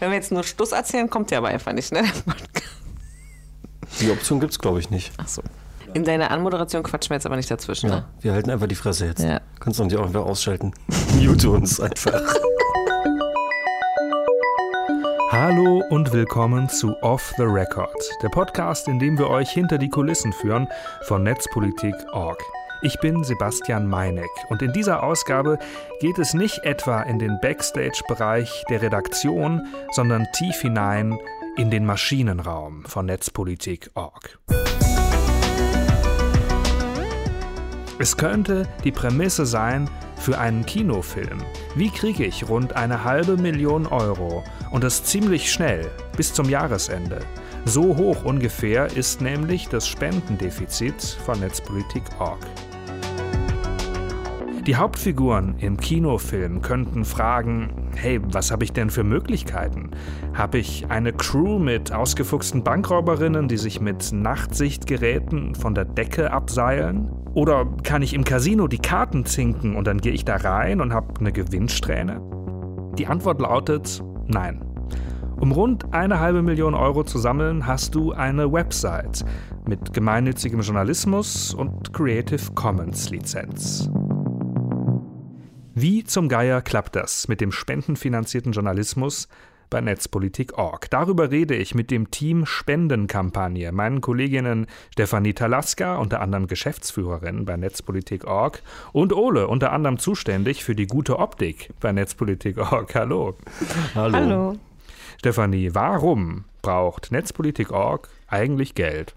Wenn 0.00 0.10
wir 0.10 0.16
jetzt 0.16 0.30
nur 0.32 0.44
Stuss 0.44 0.72
erzählen, 0.72 1.10
kommt 1.10 1.30
der 1.30 1.38
aber 1.38 1.48
einfach 1.48 1.72
nicht, 1.72 1.92
ne? 1.92 2.04
Die 4.00 4.10
Option 4.10 4.38
gibt 4.38 4.52
es, 4.52 4.58
glaube 4.58 4.78
ich, 4.78 4.90
nicht. 4.90 5.12
Ach 5.16 5.26
so. 5.26 5.42
In 5.94 6.04
deiner 6.04 6.30
Anmoderation 6.30 6.82
quatschen 6.82 7.10
wir 7.10 7.16
jetzt 7.16 7.26
aber 7.26 7.36
nicht 7.36 7.50
dazwischen, 7.50 7.88
Ja, 7.88 7.96
ne? 7.96 8.04
wir 8.20 8.32
halten 8.32 8.50
einfach 8.50 8.66
die 8.68 8.74
Fresse 8.74 9.06
jetzt. 9.06 9.22
Ja. 9.22 9.40
Kannst 9.58 9.78
du 9.78 9.82
uns 9.84 9.92
ja 9.92 9.98
auch 10.00 10.06
einfach 10.06 10.24
ausschalten. 10.24 10.72
Mute 11.14 11.50
uns 11.50 11.80
einfach. 11.80 12.20
Hallo 15.32 15.82
und 15.90 16.12
willkommen 16.12 16.68
zu 16.68 16.94
Off 17.02 17.32
the 17.36 17.42
Record, 17.44 17.90
der 18.22 18.28
Podcast, 18.28 18.86
in 18.88 18.98
dem 18.98 19.18
wir 19.18 19.28
euch 19.28 19.50
hinter 19.50 19.78
die 19.78 19.88
Kulissen 19.88 20.32
führen 20.32 20.68
von 21.02 21.22
Netzpolitik.org. 21.22 22.42
Ich 22.80 23.00
bin 23.00 23.24
Sebastian 23.24 23.88
Meineck 23.88 24.30
und 24.50 24.62
in 24.62 24.72
dieser 24.72 25.02
Ausgabe 25.02 25.58
geht 26.00 26.16
es 26.18 26.32
nicht 26.32 26.60
etwa 26.62 27.02
in 27.02 27.18
den 27.18 27.40
Backstage-Bereich 27.40 28.66
der 28.70 28.82
Redaktion, 28.82 29.66
sondern 29.90 30.28
tief 30.34 30.60
hinein 30.60 31.18
in 31.56 31.72
den 31.72 31.84
Maschinenraum 31.84 32.84
von 32.84 33.06
Netzpolitik.org. 33.06 34.38
Es 37.98 38.16
könnte 38.16 38.68
die 38.84 38.92
Prämisse 38.92 39.44
sein 39.44 39.90
für 40.14 40.38
einen 40.38 40.64
Kinofilm. 40.64 41.42
Wie 41.74 41.90
kriege 41.90 42.24
ich 42.24 42.48
rund 42.48 42.76
eine 42.76 43.02
halbe 43.02 43.36
Million 43.36 43.88
Euro 43.88 44.44
und 44.70 44.84
das 44.84 45.02
ziemlich 45.02 45.52
schnell 45.52 45.90
bis 46.16 46.32
zum 46.32 46.48
Jahresende? 46.48 47.18
So 47.64 47.96
hoch 47.96 48.24
ungefähr 48.24 48.86
ist 48.86 49.20
nämlich 49.20 49.68
das 49.68 49.88
Spendendefizit 49.88 51.02
von 51.02 51.40
Netzpolitik.org. 51.40 52.38
Die 54.68 54.76
Hauptfiguren 54.76 55.54
im 55.60 55.78
Kinofilm 55.78 56.60
könnten 56.60 57.06
fragen, 57.06 57.88
hey, 57.96 58.20
was 58.22 58.50
habe 58.50 58.64
ich 58.64 58.74
denn 58.74 58.90
für 58.90 59.02
Möglichkeiten? 59.02 59.92
Habe 60.34 60.58
ich 60.58 60.90
eine 60.90 61.14
Crew 61.14 61.58
mit 61.58 61.90
ausgefuchsten 61.90 62.64
Bankräuberinnen, 62.64 63.48
die 63.48 63.56
sich 63.56 63.80
mit 63.80 64.12
Nachtsichtgeräten 64.12 65.54
von 65.54 65.74
der 65.74 65.86
Decke 65.86 66.32
abseilen? 66.32 67.10
Oder 67.32 67.64
kann 67.82 68.02
ich 68.02 68.12
im 68.12 68.24
Casino 68.24 68.68
die 68.68 68.76
Karten 68.76 69.24
zinken 69.24 69.74
und 69.74 69.86
dann 69.86 70.02
gehe 70.02 70.12
ich 70.12 70.26
da 70.26 70.36
rein 70.36 70.82
und 70.82 70.92
habe 70.92 71.18
eine 71.18 71.32
Gewinnsträhne? 71.32 72.20
Die 72.98 73.06
Antwort 73.06 73.40
lautet 73.40 74.04
nein. 74.26 74.62
Um 75.40 75.50
rund 75.50 75.94
eine 75.94 76.20
halbe 76.20 76.42
Million 76.42 76.74
Euro 76.74 77.04
zu 77.04 77.16
sammeln, 77.18 77.66
hast 77.66 77.94
du 77.94 78.12
eine 78.12 78.52
Website 78.52 79.24
mit 79.66 79.94
gemeinnützigem 79.94 80.60
Journalismus 80.60 81.54
und 81.54 81.94
Creative 81.94 82.52
Commons 82.54 83.08
Lizenz. 83.08 83.88
Wie 85.80 86.02
zum 86.02 86.28
Geier 86.28 86.60
klappt 86.60 86.96
das 86.96 87.28
mit 87.28 87.40
dem 87.40 87.52
spendenfinanzierten 87.52 88.50
Journalismus 88.50 89.28
bei 89.70 89.80
Netzpolitik.org? 89.80 90.90
Darüber 90.90 91.30
rede 91.30 91.54
ich 91.54 91.72
mit 91.76 91.92
dem 91.92 92.10
Team 92.10 92.46
Spendenkampagne, 92.46 93.70
meinen 93.70 94.00
Kolleginnen 94.00 94.66
Stefanie 94.90 95.34
Talaska, 95.34 95.98
unter 95.98 96.20
anderem 96.20 96.48
Geschäftsführerin 96.48 97.44
bei 97.44 97.56
Netzpolitik.org, 97.56 98.60
und 98.92 99.12
Ole, 99.12 99.46
unter 99.46 99.70
anderem 99.70 100.00
zuständig 100.00 100.64
für 100.64 100.74
die 100.74 100.88
gute 100.88 101.20
Optik 101.20 101.70
bei 101.78 101.92
Netzpolitik.org. 101.92 102.92
Hallo. 102.96 103.36
Hallo. 103.94 104.16
Hallo. 104.16 104.56
Stefanie, 105.18 105.76
warum 105.76 106.44
braucht 106.60 107.12
Netzpolitik.org 107.12 108.08
eigentlich 108.26 108.74
Geld? 108.74 109.14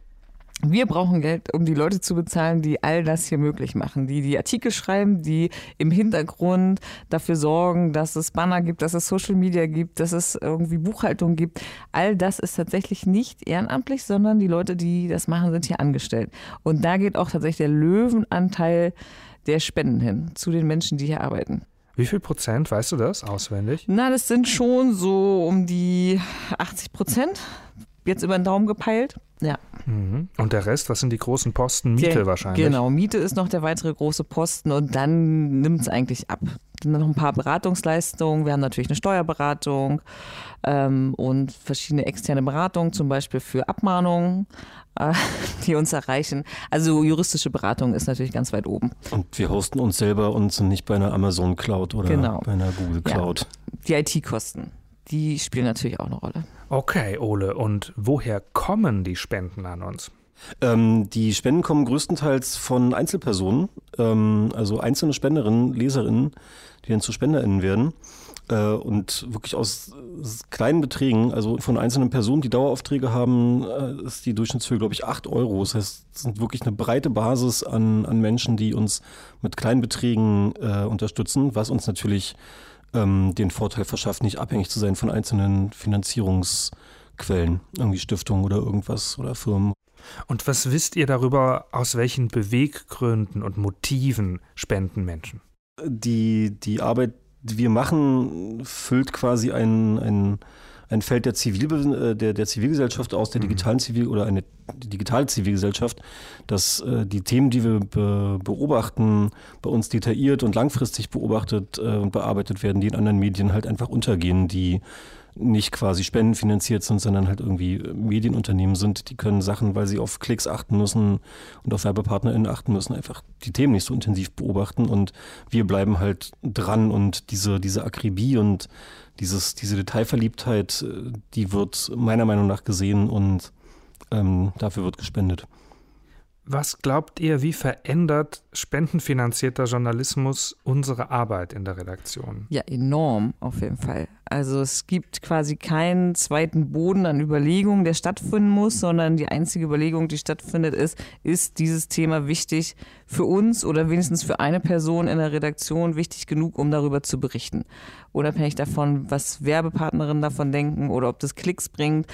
Wir 0.63 0.85
brauchen 0.85 1.21
Geld, 1.21 1.53
um 1.53 1.65
die 1.65 1.73
Leute 1.73 2.01
zu 2.01 2.13
bezahlen, 2.13 2.61
die 2.61 2.83
all 2.83 3.03
das 3.03 3.25
hier 3.25 3.39
möglich 3.39 3.73
machen, 3.73 4.05
die 4.05 4.21
die 4.21 4.37
Artikel 4.37 4.71
schreiben, 4.71 5.23
die 5.23 5.49
im 5.77 5.89
Hintergrund 5.89 6.79
dafür 7.09 7.35
sorgen, 7.35 7.93
dass 7.93 8.15
es 8.15 8.31
Banner 8.31 8.61
gibt, 8.61 8.81
dass 8.81 8.93
es 8.93 9.07
Social 9.07 9.35
Media 9.35 9.65
gibt, 9.65 9.99
dass 9.99 10.11
es 10.11 10.35
irgendwie 10.35 10.77
Buchhaltung 10.77 11.35
gibt. 11.35 11.61
All 11.91 12.15
das 12.15 12.37
ist 12.37 12.55
tatsächlich 12.55 13.07
nicht 13.07 13.47
ehrenamtlich, 13.47 14.03
sondern 14.03 14.39
die 14.39 14.47
Leute, 14.47 14.75
die 14.75 15.07
das 15.07 15.27
machen, 15.27 15.51
sind 15.51 15.65
hier 15.65 15.79
angestellt. 15.79 16.31
Und 16.63 16.85
da 16.85 16.97
geht 16.97 17.17
auch 17.17 17.31
tatsächlich 17.31 17.57
der 17.57 17.69
Löwenanteil 17.69 18.93
der 19.47 19.59
Spenden 19.59 19.99
hin 19.99 20.31
zu 20.35 20.51
den 20.51 20.67
Menschen, 20.67 20.97
die 20.97 21.07
hier 21.07 21.21
arbeiten. 21.21 21.63
Wie 21.95 22.05
viel 22.05 22.19
Prozent, 22.19 22.69
weißt 22.69 22.91
du 22.91 22.97
das 22.97 23.23
auswendig? 23.23 23.85
Na, 23.87 24.09
das 24.09 24.27
sind 24.27 24.47
schon 24.47 24.93
so 24.93 25.45
um 25.47 25.65
die 25.65 26.21
80 26.57 26.93
Prozent. 26.93 27.39
Jetzt 28.05 28.23
über 28.23 28.37
den 28.37 28.43
Daumen 28.43 28.67
gepeilt. 28.67 29.19
Ja. 29.41 29.57
Mhm. 29.87 30.29
Und 30.37 30.53
der 30.53 30.65
Rest, 30.65 30.89
was 30.89 30.99
sind 30.99 31.11
die 31.11 31.17
großen 31.17 31.51
Posten? 31.53 31.95
Miete 31.95 32.09
Der- 32.09 32.25
wahrscheinlich. 32.27 32.63
Genau, 32.63 32.89
Miete 32.89 33.17
ist 33.17 33.35
noch 33.35 33.49
der 33.49 33.61
weitere 33.63 33.93
große 33.93 34.23
Posten 34.23 34.71
und 34.71 34.95
dann 34.95 35.61
nimmt 35.61 35.81
es 35.81 35.89
eigentlich 35.89 36.29
ab. 36.29 36.39
Dann 36.83 36.93
noch 36.93 37.07
ein 37.07 37.15
paar 37.15 37.33
Beratungsleistungen. 37.33 38.45
Wir 38.45 38.53
haben 38.53 38.59
natürlich 38.59 38.89
eine 38.89 38.95
Steuerberatung 38.95 40.01
ähm, 40.63 41.13
und 41.15 41.51
verschiedene 41.51 42.05
externe 42.05 42.41
Beratungen, 42.43 42.93
zum 42.93 43.09
Beispiel 43.09 43.39
für 43.39 43.67
Abmahnungen, 43.69 44.45
äh, 44.99 45.13
die 45.65 45.75
uns 45.75 45.93
erreichen. 45.93 46.43
Also 46.69 47.03
juristische 47.03 47.49
Beratung 47.49 47.93
ist 47.93 48.07
natürlich 48.07 48.31
ganz 48.31 48.53
weit 48.53 48.67
oben. 48.67 48.91
Und 49.11 49.37
wir 49.39 49.49
hosten 49.49 49.79
uns 49.79 49.97
selber 49.97 50.33
und 50.33 50.51
sind 50.53 50.67
nicht 50.67 50.85
bei 50.85 50.95
einer 50.95 51.13
Amazon 51.13 51.55
Cloud 51.55 51.95
oder 51.95 52.09
Genau. 52.09 52.41
bei 52.45 52.51
einer 52.53 52.71
Google 52.71 53.01
Ja. 53.07 53.13
Cloud. 53.13 53.47
Die 53.87 53.93
IT-Kosten, 53.93 54.71
die 55.07 55.39
spielen 55.39 55.65
natürlich 55.65 55.99
auch 55.99 56.05
eine 56.07 56.15
Rolle. 56.15 56.43
Okay, 56.71 57.17
Ole, 57.17 57.53
und 57.53 57.91
woher 57.97 58.39
kommen 58.39 59.03
die 59.03 59.17
Spenden 59.17 59.65
an 59.65 59.83
uns? 59.83 60.09
Ähm, 60.61 61.09
die 61.09 61.33
Spenden 61.33 61.63
kommen 61.63 61.83
größtenteils 61.83 62.55
von 62.55 62.93
Einzelpersonen, 62.93 63.67
ähm, 63.97 64.53
also 64.55 64.79
einzelne 64.79 65.11
Spenderinnen, 65.11 65.73
Leserinnen, 65.73 66.31
die 66.85 66.91
dann 66.91 67.01
zu 67.01 67.11
SpenderInnen 67.11 67.61
werden. 67.61 67.91
Äh, 68.47 68.55
und 68.55 69.27
wirklich 69.33 69.53
aus 69.53 69.91
kleinen 70.49 70.79
Beträgen, 70.79 71.33
also 71.33 71.57
von 71.57 71.77
einzelnen 71.77 72.09
Personen, 72.09 72.41
die 72.41 72.49
Daueraufträge 72.49 73.11
haben, 73.11 73.65
äh, 73.65 74.05
ist 74.05 74.25
die 74.25 74.33
Durchschnittshöhe, 74.33 74.77
glaube 74.77 74.93
ich, 74.93 75.03
8 75.03 75.27
Euro. 75.27 75.59
Das 75.59 75.75
heißt, 75.75 76.05
es 76.13 76.21
sind 76.21 76.39
wirklich 76.39 76.61
eine 76.61 76.71
breite 76.71 77.09
Basis 77.09 77.63
an, 77.63 78.05
an 78.05 78.21
Menschen, 78.21 78.55
die 78.55 78.73
uns 78.73 79.01
mit 79.41 79.57
kleinen 79.57 79.81
Beträgen 79.81 80.53
äh, 80.61 80.85
unterstützen, 80.85 81.53
was 81.53 81.69
uns 81.69 81.85
natürlich 81.85 82.37
ähm, 82.93 83.33
den 83.35 83.51
Vorteil 83.51 83.85
verschafft, 83.85 84.23
nicht 84.23 84.39
abhängig 84.39 84.69
zu 84.69 84.79
sein 84.79 84.95
von 84.95 85.09
einzelnen 85.09 85.71
Finanzierungsquellen, 85.71 87.61
irgendwie 87.77 87.99
Stiftungen 87.99 88.43
oder 88.43 88.57
irgendwas 88.57 89.17
oder 89.19 89.35
Firmen. 89.35 89.73
Und 90.27 90.47
was 90.47 90.71
wisst 90.71 90.95
ihr 90.95 91.05
darüber, 91.05 91.67
aus 91.71 91.95
welchen 91.95 92.27
Beweggründen 92.27 93.43
und 93.43 93.57
Motiven 93.57 94.39
spenden 94.55 95.05
Menschen? 95.05 95.41
die, 95.85 96.51
die 96.59 96.81
Arbeit, 96.81 97.13
die 97.41 97.57
wir 97.57 97.69
machen, 97.69 98.63
füllt 98.65 99.13
quasi 99.13 99.51
ein, 99.51 99.99
ein, 99.99 100.39
ein 100.91 101.01
Feld 101.01 101.25
der, 101.25 101.33
Zivil, 101.33 101.93
äh, 101.93 102.15
der, 102.15 102.33
der 102.33 102.45
Zivilgesellschaft 102.45 103.13
aus, 103.13 103.31
der 103.31 103.41
digitalen 103.41 103.79
Zivil 103.79 104.07
oder 104.07 104.25
eine 104.25 104.43
digitale 104.75 105.25
Zivilgesellschaft, 105.25 106.01
dass 106.47 106.81
äh, 106.81 107.05
die 107.05 107.21
Themen, 107.21 107.49
die 107.49 107.63
wir 107.63 107.79
be, 107.79 108.39
beobachten, 108.43 109.31
bei 109.61 109.69
uns 109.69 109.89
detailliert 109.89 110.43
und 110.43 110.53
langfristig 110.53 111.09
beobachtet 111.09 111.79
äh, 111.79 111.97
und 111.97 112.11
bearbeitet 112.11 112.61
werden, 112.61 112.81
die 112.81 112.87
in 112.87 112.95
anderen 112.95 113.17
Medien 113.17 113.53
halt 113.53 113.65
einfach 113.65 113.87
untergehen, 113.87 114.47
die 114.47 114.81
nicht 115.35 115.71
quasi 115.71 116.03
spendenfinanziert 116.03 116.83
sind, 116.83 116.99
sondern 116.99 117.27
halt 117.27 117.39
irgendwie 117.39 117.77
Medienunternehmen 117.77 118.75
sind, 118.75 119.09
die 119.09 119.15
können 119.15 119.41
Sachen, 119.41 119.75
weil 119.75 119.87
sie 119.87 119.97
auf 119.97 120.19
Klicks 120.19 120.45
achten 120.45 120.77
müssen 120.77 121.19
und 121.63 121.73
auf 121.73 121.85
WerbepartnerInnen 121.85 122.47
achten 122.47 122.73
müssen, 122.73 122.93
einfach 122.93 123.21
die 123.43 123.53
Themen 123.53 123.73
nicht 123.73 123.85
so 123.85 123.93
intensiv 123.93 124.31
beobachten. 124.31 124.87
Und 124.87 125.13
wir 125.49 125.65
bleiben 125.65 125.99
halt 125.99 126.31
dran 126.43 126.91
und 126.91 127.31
diese, 127.31 127.59
diese 127.61 127.85
Akribie 127.85 128.37
und 128.37 128.67
dieses, 129.21 129.55
diese 129.55 129.77
Detailverliebtheit, 129.77 130.81
äh, 130.81 131.13
die 131.35 131.53
wird 131.53 131.91
meiner 131.95 132.25
Meinung 132.25 132.47
nach 132.47 132.65
gesehen 132.65 133.09
und 133.09 133.53
ähm, 134.11 134.51
dafür 134.57 134.83
wird 134.83 134.97
gespendet. 134.97 135.47
Was 136.43 136.79
glaubt 136.79 137.19
ihr, 137.19 137.41
wie 137.43 137.53
verändert 137.53 138.43
spendenfinanzierter 138.53 139.63
Journalismus 139.63 140.57
unsere 140.63 141.09
Arbeit 141.09 141.53
in 141.53 141.65
der 141.65 141.77
Redaktion? 141.77 142.47
Ja, 142.49 142.61
enorm 142.67 143.33
auf 143.39 143.61
jeden 143.61 143.77
Fall. 143.77 144.07
Also 144.25 144.61
es 144.61 144.87
gibt 144.87 145.21
quasi 145.21 145.57
keinen 145.57 146.15
zweiten 146.15 146.71
Boden 146.71 147.05
an 147.05 147.19
Überlegungen, 147.19 147.83
der 147.83 147.93
stattfinden 147.93 148.49
muss, 148.49 148.79
sondern 148.79 149.17
die 149.17 149.27
einzige 149.27 149.65
Überlegung, 149.65 150.07
die 150.07 150.17
stattfindet, 150.17 150.73
ist, 150.73 150.97
ist 151.23 151.59
dieses 151.59 151.89
Thema 151.89 152.27
wichtig 152.27 152.75
für 153.05 153.25
uns 153.25 153.65
oder 153.65 153.89
wenigstens 153.89 154.23
für 154.23 154.39
eine 154.39 154.61
Person 154.61 155.07
in 155.07 155.17
der 155.17 155.33
Redaktion 155.33 155.97
wichtig 155.97 156.27
genug, 156.27 156.57
um 156.57 156.71
darüber 156.71 157.03
zu 157.03 157.19
berichten. 157.19 157.65
Unabhängig 158.13 158.55
davon, 158.55 159.11
was 159.11 159.43
Werbepartnerinnen 159.43 160.21
davon 160.21 160.51
denken 160.51 160.89
oder 160.89 161.09
ob 161.09 161.19
das 161.19 161.35
Klicks 161.35 161.67
bringt, 161.67 162.07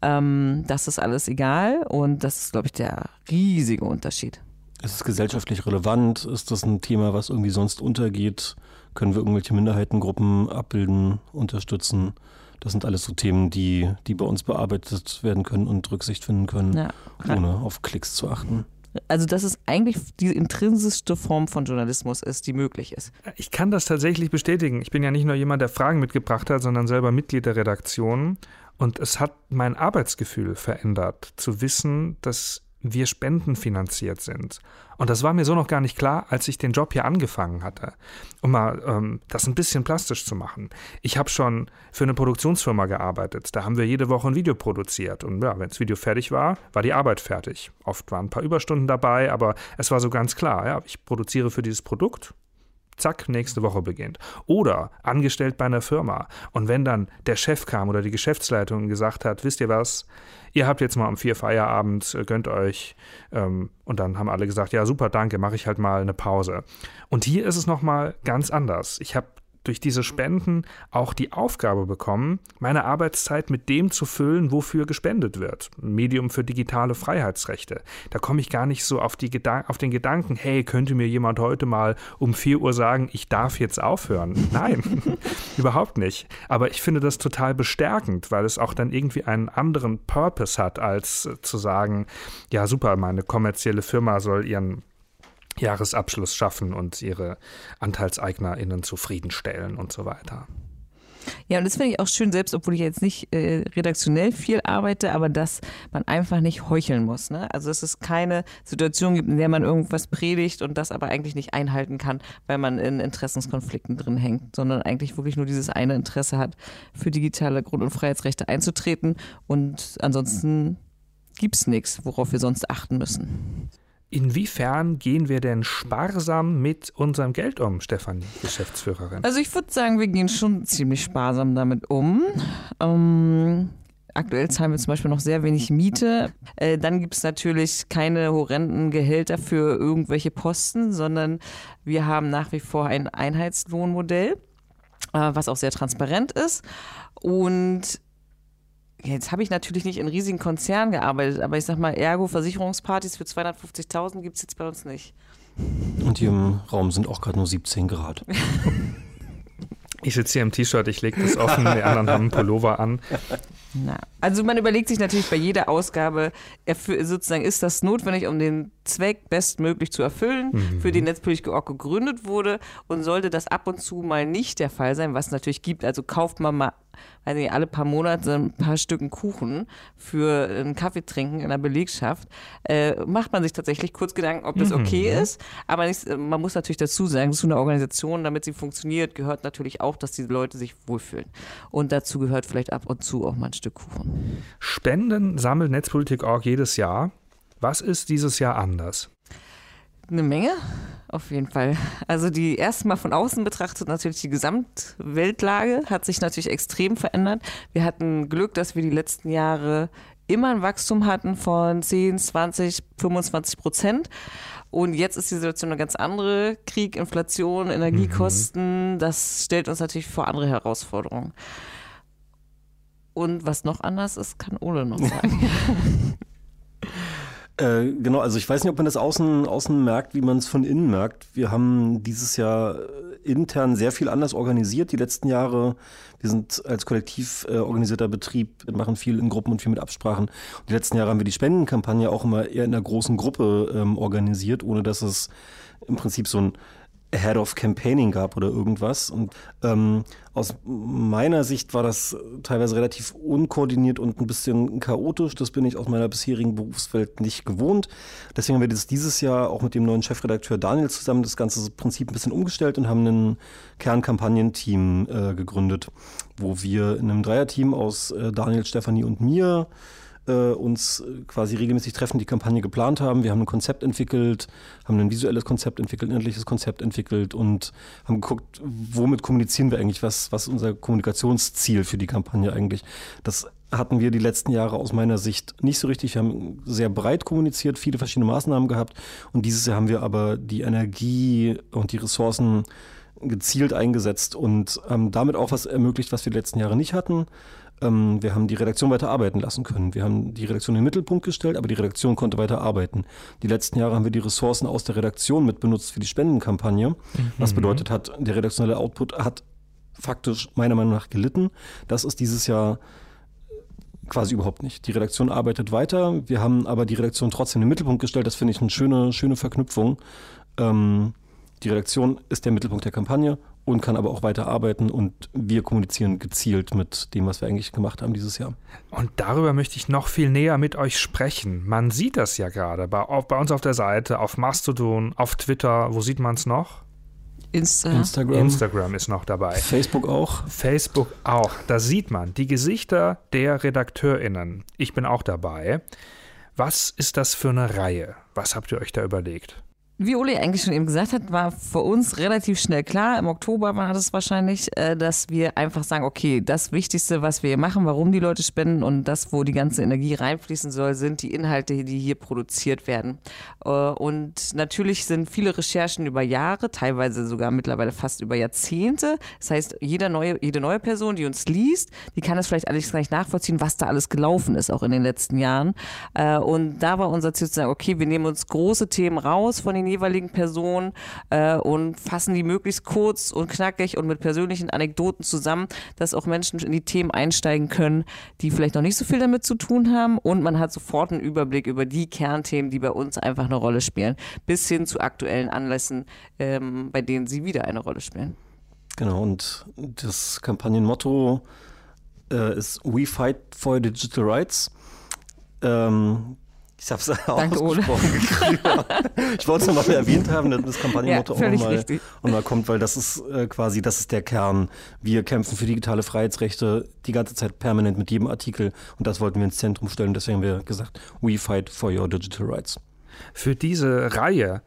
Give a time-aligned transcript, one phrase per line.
[0.00, 4.40] ähm, das ist alles egal und das ist, glaube ich, der riesige Unterschied.
[4.84, 6.24] Ist es gesellschaftlich relevant?
[6.24, 8.54] Ist das ein Thema, was irgendwie sonst untergeht?
[8.94, 12.12] Können wir irgendwelche Minderheitengruppen abbilden, unterstützen?
[12.60, 16.46] Das sind alles so Themen, die, die bei uns bearbeitet werden können und Rücksicht finden
[16.46, 16.90] können, Ja.
[17.28, 18.64] ohne auf Klicks zu achten.
[19.08, 23.10] Also, dass es eigentlich die intrinsischste Form von Journalismus ist, die möglich ist.
[23.36, 24.80] Ich kann das tatsächlich bestätigen.
[24.80, 28.38] Ich bin ja nicht nur jemand, der Fragen mitgebracht hat, sondern selber Mitglied der Redaktion.
[28.78, 34.60] Und es hat mein Arbeitsgefühl verändert, zu wissen, dass wir spendenfinanziert sind.
[34.96, 37.64] Und das war mir so noch gar nicht klar, als ich den Job hier angefangen
[37.64, 37.94] hatte.
[38.42, 40.70] Um mal ähm, das ein bisschen plastisch zu machen.
[41.02, 43.56] Ich habe schon für eine Produktionsfirma gearbeitet.
[43.56, 45.24] Da haben wir jede Woche ein Video produziert.
[45.24, 47.72] Und ja, wenn das Video fertig war, war die Arbeit fertig.
[47.82, 51.50] Oft waren ein paar Überstunden dabei, aber es war so ganz klar, ja, ich produziere
[51.50, 52.34] für dieses Produkt
[52.96, 54.18] zack, nächste Woche beginnt.
[54.46, 56.28] Oder angestellt bei einer Firma.
[56.52, 60.06] Und wenn dann der Chef kam oder die Geschäftsleitung gesagt hat, wisst ihr was,
[60.52, 62.96] ihr habt jetzt mal um vier Feierabend, äh, gönnt euch.
[63.32, 66.64] Ähm, und dann haben alle gesagt, ja super, danke, mache ich halt mal eine Pause.
[67.08, 68.98] Und hier ist es nochmal ganz anders.
[69.00, 69.26] Ich habe
[69.64, 75.40] durch diese Spenden auch die Aufgabe bekommen, meine Arbeitszeit mit dem zu füllen, wofür gespendet
[75.40, 75.70] wird.
[75.80, 77.82] Medium für digitale Freiheitsrechte.
[78.10, 79.30] Da komme ich gar nicht so auf, die
[79.66, 83.58] auf den Gedanken, hey, könnte mir jemand heute mal um 4 Uhr sagen, ich darf
[83.58, 84.48] jetzt aufhören?
[84.52, 85.02] Nein,
[85.56, 86.28] überhaupt nicht.
[86.48, 90.78] Aber ich finde das total bestärkend, weil es auch dann irgendwie einen anderen Purpose hat,
[90.78, 92.06] als zu sagen,
[92.52, 94.82] ja super, meine kommerzielle Firma soll ihren
[95.58, 97.38] Jahresabschluss schaffen und ihre
[97.80, 100.46] AnteilseignerInnen zufriedenstellen und so weiter.
[101.48, 104.60] Ja, und das finde ich auch schön, selbst obwohl ich jetzt nicht äh, redaktionell viel
[104.64, 105.60] arbeite, aber dass
[105.92, 107.30] man einfach nicht heucheln muss.
[107.30, 107.52] Ne?
[107.52, 111.34] Also dass es keine Situation gibt, in der man irgendwas predigt und das aber eigentlich
[111.34, 115.94] nicht einhalten kann, weil man in Interessenskonflikten drin hängt, sondern eigentlich wirklich nur dieses eine
[115.94, 116.56] Interesse hat,
[116.94, 119.16] für digitale Grund- und Freiheitsrechte einzutreten
[119.46, 120.76] und ansonsten
[121.38, 123.70] gibt es nichts, worauf wir sonst achten müssen.
[124.14, 129.24] Inwiefern gehen wir denn sparsam mit unserem Geld um, Stefanie, Geschäftsführerin?
[129.24, 132.22] Also ich würde sagen, wir gehen schon ziemlich sparsam damit um.
[132.78, 133.70] Ähm,
[134.14, 136.32] aktuell zahlen wir zum Beispiel noch sehr wenig Miete.
[136.54, 141.40] Äh, dann gibt es natürlich keine horrenden Gehälter für irgendwelche Posten, sondern
[141.82, 144.36] wir haben nach wie vor ein Einheitslohnmodell,
[145.12, 146.62] äh, was auch sehr transparent ist.
[147.20, 148.00] Und
[149.04, 153.16] Jetzt habe ich natürlich nicht in riesigen Konzernen gearbeitet, aber ich sag mal, Ergo Versicherungspartys
[153.16, 155.14] für 250.000 gibt es jetzt bei uns nicht.
[156.04, 158.24] Und hier im Raum sind auch gerade nur 17 Grad.
[160.04, 163.00] Ich sitze hier im T-Shirt, ich lege das offen, die anderen haben einen Pullover an.
[163.72, 166.30] Na, also man überlegt sich natürlich bei jeder Ausgabe,
[166.66, 170.80] sozusagen ist das notwendig, um den Zweck bestmöglich zu erfüllen, mhm.
[170.80, 172.60] für den Netzpolitik auch gegründet wurde.
[172.86, 175.84] Und sollte das ab und zu mal nicht der Fall sein, was es natürlich gibt,
[175.84, 176.72] also kauft man mal
[177.24, 181.58] weiß nicht, alle paar Monate ein paar Stücken Kuchen für einen Kaffee trinken in der
[181.58, 182.28] Belegschaft,
[182.64, 184.80] äh, macht man sich tatsächlich kurz Gedanken, ob das mhm.
[184.80, 185.22] okay mhm.
[185.22, 185.40] ist.
[185.66, 189.80] Aber nicht, man muss natürlich dazu sagen, zu einer Organisation, damit sie funktioniert, gehört natürlich
[189.80, 191.26] auch, dass die Leute sich wohlfühlen.
[191.70, 194.42] Und dazu gehört vielleicht ab und zu auch mal ein Stück Kuchen.
[194.58, 197.10] Spenden sammelt Netzpolitik.org jedes Jahr.
[197.60, 199.13] Was ist dieses Jahr anders?
[200.10, 200.52] Eine Menge,
[201.08, 201.76] auf jeden Fall.
[202.06, 207.42] Also die erstmal von außen betrachtet natürlich die Gesamtweltlage hat sich natürlich extrem verändert.
[207.72, 209.88] Wir hatten Glück, dass wir die letzten Jahre
[210.26, 214.10] immer ein Wachstum hatten von 10, 20, 25 Prozent.
[214.70, 216.58] Und jetzt ist die Situation eine ganz andere.
[216.66, 218.98] Krieg, Inflation, Energiekosten, mhm.
[218.98, 221.32] das stellt uns natürlich vor andere Herausforderungen.
[223.12, 226.18] Und was noch anders ist, kann Ole noch sagen.
[227.56, 230.48] Äh, genau, also ich weiß nicht, ob man das außen, außen merkt, wie man es
[230.48, 231.26] von innen merkt.
[231.34, 234.90] Wir haben dieses Jahr äh, intern sehr viel anders organisiert.
[234.90, 235.76] Die letzten Jahre,
[236.18, 240.24] wir sind als kollektiv äh, organisierter Betrieb, machen viel in Gruppen und viel mit Absprachen.
[240.24, 243.72] Und die letzten Jahre haben wir die Spendenkampagne auch immer eher in einer großen Gruppe
[243.72, 245.28] ähm, organisiert, ohne dass es
[245.86, 246.52] im Prinzip so ein
[247.16, 249.10] Head of Campaigning gab oder irgendwas.
[249.10, 255.34] Und ähm, aus meiner Sicht war das teilweise relativ unkoordiniert und ein bisschen chaotisch.
[255.34, 257.88] Das bin ich aus meiner bisherigen Berufswelt nicht gewohnt.
[258.36, 261.70] Deswegen haben wir das dieses Jahr auch mit dem neuen Chefredakteur Daniel zusammen das ganze
[261.70, 263.38] Prinzip ein bisschen umgestellt und haben ein
[263.78, 265.88] Kernkampagnenteam äh, gegründet,
[266.36, 269.68] wo wir in einem Dreierteam aus äh, Daniel, Stefanie und mir
[270.26, 273.24] äh, uns quasi regelmäßig treffen, die Kampagne geplant haben.
[273.24, 274.46] Wir haben ein Konzept entwickelt,
[274.84, 277.72] haben ein visuelles Konzept entwickelt, ein inhaltliches Konzept entwickelt und
[278.04, 282.82] haben geguckt, womit kommunizieren wir eigentlich, was, was ist unser Kommunikationsziel für die Kampagne eigentlich.
[283.22, 286.14] Das hatten wir die letzten Jahre aus meiner Sicht nicht so richtig.
[286.14, 288.94] Wir haben sehr breit kommuniziert, viele verschiedene Maßnahmen gehabt
[289.32, 292.64] und dieses Jahr haben wir aber die Energie und die Ressourcen
[293.20, 297.26] gezielt eingesetzt und ähm, damit auch was ermöglicht, was wir die letzten Jahre nicht hatten.
[297.84, 299.94] Ähm, wir haben die Redaktion weiter arbeiten lassen können.
[299.94, 303.04] Wir haben die Redaktion in den Mittelpunkt gestellt, aber die Redaktion konnte weiter arbeiten.
[303.42, 306.90] Die letzten Jahre haben wir die Ressourcen aus der Redaktion mit benutzt für die Spendenkampagne.
[306.90, 306.96] Mhm.
[307.38, 309.44] Was bedeutet hat, der redaktionelle Output hat
[309.92, 311.50] faktisch meiner Meinung nach gelitten.
[311.86, 312.78] Das ist dieses Jahr
[314.08, 314.86] Quasi überhaupt nicht.
[314.86, 316.28] Die Redaktion arbeitet weiter.
[316.28, 318.26] Wir haben aber die Redaktion trotzdem in den Mittelpunkt gestellt.
[318.26, 319.98] Das finde ich eine schöne, schöne Verknüpfung.
[320.58, 321.14] Ähm,
[321.62, 325.62] die Redaktion ist der Mittelpunkt der Kampagne und kann aber auch weiter arbeiten und wir
[325.62, 328.54] kommunizieren gezielt mit dem, was wir eigentlich gemacht haben dieses Jahr.
[328.90, 331.66] Und darüber möchte ich noch viel näher mit euch sprechen.
[331.66, 335.94] Man sieht das ja gerade bei, bei uns auf der Seite, auf Mastodon, auf Twitter.
[335.94, 336.84] Wo sieht man es noch?
[337.52, 337.90] Insta.
[337.90, 338.38] Instagram.
[338.38, 339.54] Instagram ist noch dabei.
[339.54, 340.46] Facebook auch.
[340.48, 341.52] Facebook auch.
[341.68, 344.64] Da sieht man die Gesichter der RedakteurInnen.
[344.76, 345.80] Ich bin auch dabei.
[346.56, 348.16] Was ist das für eine Reihe?
[348.34, 349.62] Was habt ihr euch da überlegt?
[349.96, 353.76] Wie Uli eigentlich schon eben gesagt hat, war für uns relativ schnell klar, im Oktober
[353.76, 357.86] war das wahrscheinlich, äh, dass wir einfach sagen, okay, das Wichtigste, was wir hier machen,
[357.86, 361.84] warum die Leute spenden und das, wo die ganze Energie reinfließen soll, sind die Inhalte,
[361.84, 363.18] die hier produziert werden.
[363.64, 369.16] Äh, und natürlich sind viele Recherchen über Jahre, teilweise sogar mittlerweile fast über Jahrzehnte.
[369.38, 372.90] Das heißt, jeder neue, jede neue Person, die uns liest, die kann das vielleicht alles
[372.90, 375.72] gar nicht nachvollziehen, was da alles gelaufen ist, auch in den letzten Jahren.
[376.14, 379.60] Äh, und da war unser Ziel zu sagen, okay, wir nehmen uns große Themen raus
[379.60, 380.92] von den den jeweiligen Personen
[381.30, 386.26] äh, und fassen die möglichst kurz und knackig und mit persönlichen Anekdoten zusammen, dass auch
[386.26, 388.04] Menschen in die Themen einsteigen können,
[388.40, 391.20] die vielleicht noch nicht so viel damit zu tun haben und man hat sofort einen
[391.20, 395.48] Überblick über die Kernthemen, die bei uns einfach eine Rolle spielen, bis hin zu aktuellen
[395.48, 396.06] Anlässen,
[396.38, 398.36] ähm, bei denen sie wieder eine Rolle spielen.
[398.96, 401.40] Genau, und das Kampagnenmotto
[402.30, 404.70] äh, ist We Fight for Digital Rights.
[405.62, 406.36] Ähm,
[406.78, 408.10] ich habe es auch Danke, ausgesprochen
[409.38, 411.84] Ich wollte es nochmal erwähnt haben, dass das Kampagnenmotto ja, auch nochmal
[412.22, 414.68] noch kommt, weil das ist äh, quasi, das ist der Kern.
[415.00, 419.38] Wir kämpfen für digitale Freiheitsrechte die ganze Zeit permanent mit jedem Artikel und das wollten
[419.38, 420.14] wir ins Zentrum stellen.
[420.14, 422.78] Deswegen haben wir gesagt, we fight for your digital rights.
[423.32, 424.62] Für diese Reihe,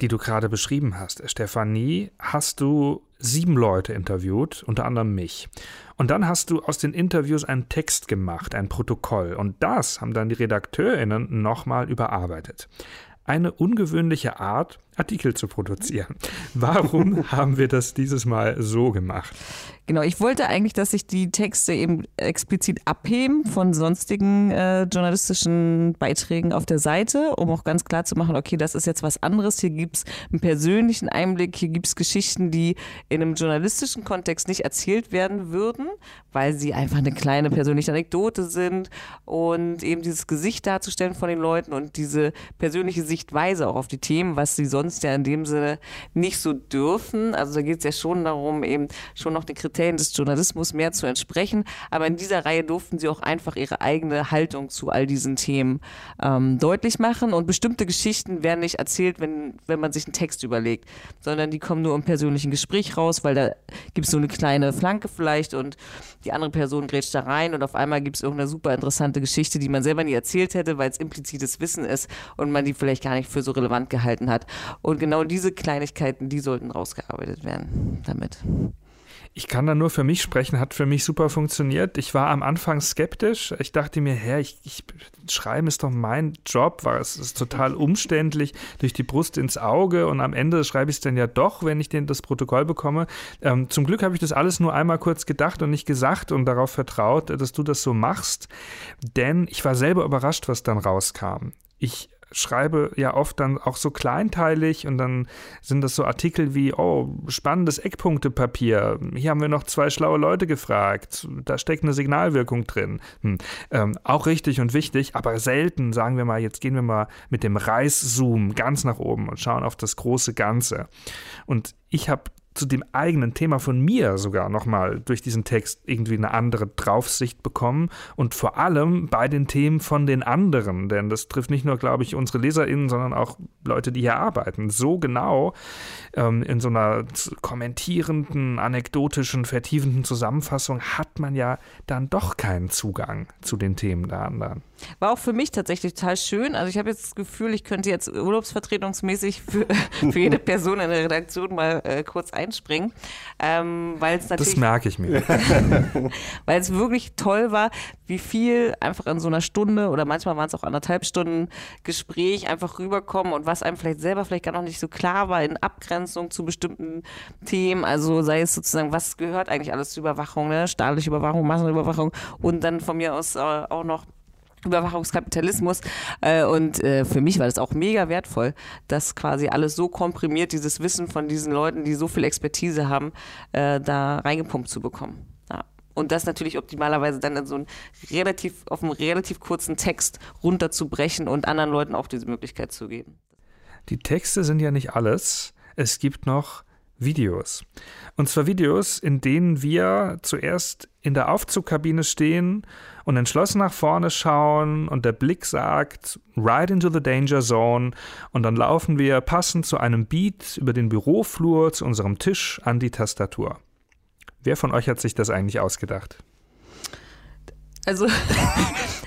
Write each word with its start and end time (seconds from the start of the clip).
die 0.00 0.08
du 0.08 0.18
gerade 0.18 0.48
beschrieben 0.48 0.98
hast, 0.98 1.28
Stefanie, 1.28 2.12
hast 2.18 2.60
du 2.60 3.02
sieben 3.18 3.56
Leute 3.56 3.92
interviewt, 3.92 4.62
unter 4.62 4.84
anderem 4.84 5.14
mich. 5.14 5.48
Und 5.98 6.12
dann 6.12 6.28
hast 6.28 6.50
du 6.50 6.62
aus 6.62 6.78
den 6.78 6.94
Interviews 6.94 7.44
einen 7.44 7.68
Text 7.68 8.06
gemacht, 8.06 8.54
ein 8.54 8.68
Protokoll. 8.68 9.34
Und 9.34 9.56
das 9.58 10.00
haben 10.00 10.14
dann 10.14 10.28
die 10.28 10.36
RedakteurInnen 10.36 11.42
nochmal 11.42 11.90
überarbeitet. 11.90 12.68
Eine 13.24 13.52
ungewöhnliche 13.52 14.38
Art, 14.38 14.78
Artikel 14.96 15.34
zu 15.34 15.48
produzieren. 15.48 16.14
Warum 16.54 17.30
haben 17.32 17.58
wir 17.58 17.66
das 17.66 17.94
dieses 17.94 18.24
Mal 18.24 18.62
so 18.62 18.92
gemacht? 18.92 19.34
Genau, 19.88 20.02
ich 20.02 20.20
wollte 20.20 20.46
eigentlich, 20.50 20.74
dass 20.74 20.90
sich 20.90 21.06
die 21.06 21.30
Texte 21.30 21.72
eben 21.72 22.02
explizit 22.18 22.82
abheben 22.84 23.46
von 23.46 23.72
sonstigen 23.72 24.50
äh, 24.50 24.82
journalistischen 24.82 25.94
Beiträgen 25.98 26.52
auf 26.52 26.66
der 26.66 26.78
Seite, 26.78 27.34
um 27.36 27.48
auch 27.48 27.64
ganz 27.64 27.86
klar 27.86 28.04
zu 28.04 28.14
machen, 28.14 28.36
okay, 28.36 28.58
das 28.58 28.74
ist 28.74 28.86
jetzt 28.86 29.02
was 29.02 29.22
anderes. 29.22 29.58
Hier 29.60 29.70
gibt 29.70 29.96
es 29.96 30.04
einen 30.30 30.40
persönlichen 30.40 31.08
Einblick, 31.08 31.56
hier 31.56 31.70
gibt 31.70 31.86
es 31.86 31.96
Geschichten, 31.96 32.50
die 32.50 32.76
in 33.08 33.22
einem 33.22 33.32
journalistischen 33.32 34.04
Kontext 34.04 34.46
nicht 34.46 34.60
erzählt 34.60 35.10
werden 35.10 35.52
würden, 35.52 35.88
weil 36.32 36.52
sie 36.52 36.74
einfach 36.74 36.98
eine 36.98 37.12
kleine 37.12 37.48
persönliche 37.48 37.90
Anekdote 37.90 38.44
sind 38.44 38.90
und 39.24 39.82
eben 39.82 40.02
dieses 40.02 40.26
Gesicht 40.26 40.66
darzustellen 40.66 41.14
von 41.14 41.30
den 41.30 41.38
Leuten 41.38 41.72
und 41.72 41.96
diese 41.96 42.34
persönliche 42.58 43.04
Sichtweise 43.04 43.66
auch 43.66 43.76
auf 43.76 43.88
die 43.88 43.96
Themen, 43.96 44.36
was 44.36 44.54
sie 44.54 44.66
sonst 44.66 45.02
ja 45.02 45.14
in 45.14 45.24
dem 45.24 45.46
Sinne 45.46 45.78
nicht 46.12 46.40
so 46.40 46.52
dürfen. 46.52 47.34
Also 47.34 47.54
da 47.54 47.62
geht 47.62 47.78
es 47.78 47.84
ja 47.84 47.92
schon 47.92 48.24
darum, 48.24 48.64
eben 48.64 48.88
schon 49.14 49.32
noch 49.32 49.44
den 49.44 49.56
Kriterien 49.56 49.77
Kriterien 49.78 49.96
des 49.96 50.16
Journalismus 50.16 50.72
mehr 50.72 50.90
zu 50.90 51.06
entsprechen. 51.06 51.64
Aber 51.90 52.06
in 52.06 52.16
dieser 52.16 52.44
Reihe 52.44 52.64
durften 52.64 52.98
sie 52.98 53.08
auch 53.08 53.20
einfach 53.20 53.54
ihre 53.54 53.80
eigene 53.80 54.32
Haltung 54.32 54.70
zu 54.70 54.88
all 54.88 55.06
diesen 55.06 55.36
Themen 55.36 55.80
ähm, 56.20 56.58
deutlich 56.58 56.98
machen. 56.98 57.32
Und 57.32 57.46
bestimmte 57.46 57.86
Geschichten 57.86 58.42
werden 58.42 58.60
nicht 58.60 58.80
erzählt, 58.80 59.20
wenn, 59.20 59.54
wenn 59.66 59.78
man 59.78 59.92
sich 59.92 60.06
einen 60.06 60.14
Text 60.14 60.42
überlegt, 60.42 60.88
sondern 61.20 61.52
die 61.52 61.60
kommen 61.60 61.82
nur 61.82 61.94
im 61.94 62.02
persönlichen 62.02 62.50
Gespräch 62.50 62.96
raus, 62.96 63.22
weil 63.22 63.34
da 63.36 63.50
gibt 63.94 64.06
es 64.06 64.10
so 64.10 64.16
eine 64.16 64.26
kleine 64.26 64.72
Flanke 64.72 65.06
vielleicht 65.06 65.54
und 65.54 65.76
die 66.24 66.32
andere 66.32 66.50
Person 66.50 66.88
grätscht 66.88 67.14
da 67.14 67.20
rein 67.20 67.54
und 67.54 67.62
auf 67.62 67.76
einmal 67.76 68.00
gibt 68.00 68.16
es 68.16 68.22
irgendeine 68.22 68.48
super 68.48 68.74
interessante 68.74 69.20
Geschichte, 69.20 69.60
die 69.60 69.68
man 69.68 69.84
selber 69.84 70.02
nie 70.02 70.12
erzählt 70.12 70.54
hätte, 70.54 70.76
weil 70.78 70.90
es 70.90 70.96
implizites 70.96 71.60
Wissen 71.60 71.84
ist 71.84 72.10
und 72.36 72.50
man 72.50 72.64
die 72.64 72.74
vielleicht 72.74 73.04
gar 73.04 73.14
nicht 73.14 73.30
für 73.30 73.42
so 73.42 73.52
relevant 73.52 73.90
gehalten 73.90 74.28
hat. 74.28 74.46
Und 74.82 74.98
genau 74.98 75.22
diese 75.22 75.52
Kleinigkeiten, 75.52 76.28
die 76.28 76.40
sollten 76.40 76.72
rausgearbeitet 76.72 77.44
werden 77.44 78.02
damit. 78.04 78.38
Ich 79.34 79.46
kann 79.46 79.66
da 79.66 79.74
nur 79.74 79.90
für 79.90 80.04
mich 80.04 80.22
sprechen, 80.22 80.58
hat 80.58 80.74
für 80.74 80.86
mich 80.86 81.04
super 81.04 81.28
funktioniert. 81.28 81.98
Ich 81.98 82.14
war 82.14 82.28
am 82.28 82.42
Anfang 82.42 82.80
skeptisch. 82.80 83.54
Ich 83.58 83.72
dachte 83.72 84.00
mir, 84.00 84.14
hä, 84.14 84.40
ich, 84.40 84.58
ich 84.64 84.84
schreiben 85.30 85.66
ist 85.66 85.82
doch 85.82 85.90
mein 85.90 86.34
Job, 86.46 86.84
war 86.84 87.00
es 87.00 87.16
ist 87.16 87.38
total 87.38 87.74
umständlich, 87.74 88.54
durch 88.78 88.92
die 88.92 89.02
Brust 89.02 89.38
ins 89.38 89.58
Auge 89.58 90.06
und 90.06 90.20
am 90.20 90.32
Ende 90.32 90.64
schreibe 90.64 90.90
ich 90.90 90.96
es 90.96 91.00
dann 91.00 91.16
ja 91.16 91.26
doch, 91.26 91.62
wenn 91.62 91.80
ich 91.80 91.88
den, 91.88 92.06
das 92.06 92.22
Protokoll 92.22 92.64
bekomme. 92.64 93.06
Ähm, 93.42 93.70
zum 93.70 93.84
Glück 93.84 94.02
habe 94.02 94.14
ich 94.14 94.20
das 94.20 94.32
alles 94.32 94.60
nur 94.60 94.74
einmal 94.74 94.98
kurz 94.98 95.26
gedacht 95.26 95.62
und 95.62 95.70
nicht 95.70 95.86
gesagt 95.86 96.32
und 96.32 96.44
darauf 96.44 96.70
vertraut, 96.70 97.30
dass 97.30 97.52
du 97.52 97.62
das 97.62 97.82
so 97.82 97.94
machst, 97.94 98.48
denn 99.16 99.46
ich 99.50 99.64
war 99.64 99.74
selber 99.74 100.04
überrascht, 100.04 100.48
was 100.48 100.62
dann 100.62 100.78
rauskam. 100.78 101.52
Ich 101.78 102.10
schreibe 102.32 102.92
ja 102.96 103.14
oft 103.14 103.40
dann 103.40 103.58
auch 103.58 103.76
so 103.76 103.90
kleinteilig 103.90 104.86
und 104.86 104.98
dann 104.98 105.28
sind 105.62 105.80
das 105.80 105.94
so 105.94 106.04
Artikel 106.04 106.54
wie, 106.54 106.72
oh, 106.72 107.14
spannendes 107.28 107.78
Eckpunktepapier. 107.78 108.98
Hier 109.14 109.30
haben 109.30 109.40
wir 109.40 109.48
noch 109.48 109.64
zwei 109.64 109.90
schlaue 109.90 110.18
Leute 110.18 110.46
gefragt. 110.46 111.26
Da 111.44 111.58
steckt 111.58 111.82
eine 111.82 111.92
Signalwirkung 111.92 112.66
drin. 112.66 113.00
Hm. 113.22 113.38
Ähm, 113.70 113.98
auch 114.04 114.26
richtig 114.26 114.60
und 114.60 114.74
wichtig, 114.74 115.14
aber 115.14 115.38
selten 115.38 115.92
sagen 115.92 116.16
wir 116.16 116.24
mal, 116.24 116.40
jetzt 116.40 116.60
gehen 116.60 116.74
wir 116.74 116.82
mal 116.82 117.08
mit 117.30 117.42
dem 117.42 117.56
Reißzoom 117.56 118.54
ganz 118.54 118.84
nach 118.84 118.98
oben 118.98 119.28
und 119.28 119.40
schauen 119.40 119.64
auf 119.64 119.76
das 119.76 119.96
große 119.96 120.34
Ganze. 120.34 120.88
Und 121.46 121.74
ich 121.88 122.08
habe 122.08 122.24
zu 122.58 122.66
dem 122.66 122.82
eigenen 122.92 123.34
Thema 123.34 123.58
von 123.60 123.80
mir 123.80 124.18
sogar 124.18 124.48
nochmal 124.48 125.00
durch 125.00 125.22
diesen 125.22 125.44
Text 125.44 125.82
irgendwie 125.86 126.16
eine 126.16 126.32
andere 126.32 126.66
Draufsicht 126.66 127.42
bekommen 127.42 127.88
und 128.16 128.34
vor 128.34 128.58
allem 128.58 129.06
bei 129.06 129.28
den 129.28 129.46
Themen 129.46 129.80
von 129.80 130.06
den 130.06 130.22
anderen, 130.22 130.88
denn 130.88 131.08
das 131.08 131.28
trifft 131.28 131.50
nicht 131.50 131.64
nur, 131.64 131.76
glaube 131.76 132.02
ich, 132.02 132.14
unsere 132.14 132.38
LeserInnen, 132.38 132.88
sondern 132.88 133.14
auch 133.14 133.38
Leute, 133.64 133.92
die 133.92 134.00
hier 134.00 134.16
arbeiten. 134.16 134.70
So 134.70 134.98
genau 134.98 135.54
ähm, 136.14 136.42
in 136.42 136.58
so 136.58 136.68
einer 136.68 137.04
kommentierenden, 137.40 138.58
anekdotischen, 138.58 139.44
vertiefenden 139.44 140.02
Zusammenfassung 140.02 140.80
hat 140.80 141.20
man 141.20 141.36
ja 141.36 141.58
dann 141.86 142.10
doch 142.10 142.36
keinen 142.36 142.70
Zugang 142.70 143.28
zu 143.40 143.56
den 143.56 143.76
Themen 143.76 144.08
der 144.08 144.22
anderen. 144.22 144.62
War 144.98 145.12
auch 145.12 145.18
für 145.18 145.32
mich 145.32 145.50
tatsächlich 145.50 145.94
total 145.94 146.16
schön. 146.16 146.54
Also 146.54 146.68
ich 146.68 146.78
habe 146.78 146.88
jetzt 146.88 147.02
das 147.04 147.14
Gefühl, 147.14 147.54
ich 147.54 147.64
könnte 147.64 147.90
jetzt 147.90 148.08
urlaubsvertretungsmäßig 148.08 149.42
für, 149.42 149.66
für 150.12 150.18
jede 150.18 150.38
Person 150.38 150.80
in 150.80 150.90
der 150.90 151.04
Redaktion 151.04 151.54
mal 151.54 151.82
äh, 151.84 152.02
kurz 152.02 152.32
einspringen. 152.32 152.92
Ähm, 153.38 153.96
weil 153.98 154.18
es 154.18 154.28
natürlich, 154.28 154.54
das 154.54 154.60
merke 154.60 154.88
ich 154.88 154.98
mir. 154.98 155.22
weil 156.46 156.60
es 156.60 156.72
wirklich 156.72 157.12
toll 157.16 157.52
war, 157.52 157.70
wie 158.06 158.18
viel 158.18 158.74
einfach 158.80 159.06
in 159.06 159.20
so 159.20 159.28
einer 159.28 159.40
Stunde 159.40 159.88
oder 159.88 160.04
manchmal 160.04 160.36
waren 160.36 160.46
es 160.46 160.54
auch 160.54 160.62
anderthalb 160.62 161.04
Stunden 161.04 161.48
Gespräch 161.84 162.48
einfach 162.48 162.78
rüberkommen 162.78 163.32
und 163.32 163.46
was 163.46 163.62
einem 163.62 163.76
vielleicht 163.76 164.00
selber 164.00 164.24
vielleicht 164.24 164.44
gar 164.44 164.52
noch 164.52 164.62
nicht 164.62 164.80
so 164.80 164.88
klar 164.88 165.28
war 165.28 165.42
in 165.42 165.56
Abgrenzung 165.58 166.30
zu 166.30 166.44
bestimmten 166.44 167.02
Themen. 167.44 167.84
Also 167.84 168.22
sei 168.22 168.40
es 168.40 168.54
sozusagen, 168.54 168.92
was 168.92 169.16
gehört 169.16 169.48
eigentlich 169.48 169.72
alles 169.72 169.90
zur 169.90 170.02
Überwachung, 170.02 170.48
ne? 170.48 170.68
staatliche 170.68 171.10
Überwachung, 171.10 171.46
Massenüberwachung 171.46 172.12
und 172.40 172.64
dann 172.64 172.80
von 172.80 172.96
mir 172.96 173.14
aus 173.14 173.36
äh, 173.36 173.38
auch 173.38 173.84
noch 173.84 174.04
Überwachungskapitalismus. 174.64 175.80
Äh, 176.20 176.44
und 176.44 176.82
äh, 176.82 177.04
für 177.04 177.20
mich 177.20 177.38
war 177.38 177.46
das 177.46 177.58
auch 177.58 177.72
mega 177.72 178.08
wertvoll, 178.08 178.54
dass 178.88 179.14
quasi 179.14 179.48
alles 179.48 179.76
so 179.76 179.88
komprimiert, 179.88 180.52
dieses 180.52 180.80
Wissen 180.80 181.08
von 181.08 181.28
diesen 181.28 181.52
Leuten, 181.52 181.84
die 181.84 181.94
so 181.94 182.08
viel 182.08 182.24
Expertise 182.24 182.88
haben, 182.88 183.12
äh, 183.52 183.80
da 183.80 184.18
reingepumpt 184.18 184.68
zu 184.68 184.80
bekommen. 184.80 185.26
und 185.94 186.12
das 186.12 186.26
natürlich 186.26 186.56
optimalerweise 186.58 187.18
dann 187.18 187.36
in 187.36 187.44
so 187.44 187.56
einen 187.56 187.66
relativ, 188.12 188.64
auf 188.68 188.84
einen 188.84 188.92
relativ 188.92 189.40
kurzen 189.40 189.76
Text 189.76 190.20
runterzubrechen 190.44 191.26
und 191.26 191.48
anderen 191.48 191.70
Leuten 191.70 191.96
auch 191.96 192.06
diese 192.06 192.26
Möglichkeit 192.26 192.70
zu 192.70 192.86
geben. 192.86 193.18
Die 193.88 193.98
Texte 193.98 194.44
sind 194.44 194.60
ja 194.60 194.70
nicht 194.70 194.94
alles. 194.94 195.54
Es 195.74 195.98
gibt 195.98 196.24
noch 196.24 196.62
Videos. 196.98 197.62
Und 198.16 198.28
zwar 198.28 198.46
Videos, 198.46 198.98
in 198.98 199.20
denen 199.20 199.62
wir 199.62 200.18
zuerst 200.22 200.88
in 201.00 201.14
der 201.14 201.30
Aufzugkabine 201.30 202.04
stehen 202.04 202.66
und 203.04 203.16
entschlossen 203.16 203.58
nach 203.58 203.72
vorne 203.72 204.10
schauen 204.10 204.88
und 204.88 205.04
der 205.04 205.12
Blick 205.12 205.44
sagt, 205.44 206.20
right 206.36 206.70
into 206.70 206.90
the 206.90 207.02
danger 207.02 207.40
zone 207.40 207.92
und 208.32 208.42
dann 208.42 208.56
laufen 208.56 208.98
wir 208.98 209.20
passend 209.20 209.64
zu 209.64 209.78
einem 209.78 210.06
Beat 210.06 210.56
über 210.56 210.72
den 210.72 210.88
Büroflur 210.88 211.72
zu 211.72 211.84
unserem 211.84 212.18
Tisch 212.18 212.60
an 212.64 212.80
die 212.80 212.90
Tastatur. 212.90 213.58
Wer 214.42 214.56
von 214.56 214.72
euch 214.72 214.88
hat 214.88 215.00
sich 215.00 215.14
das 215.14 215.30
eigentlich 215.30 215.60
ausgedacht? 215.60 216.18
Also, 217.88 218.06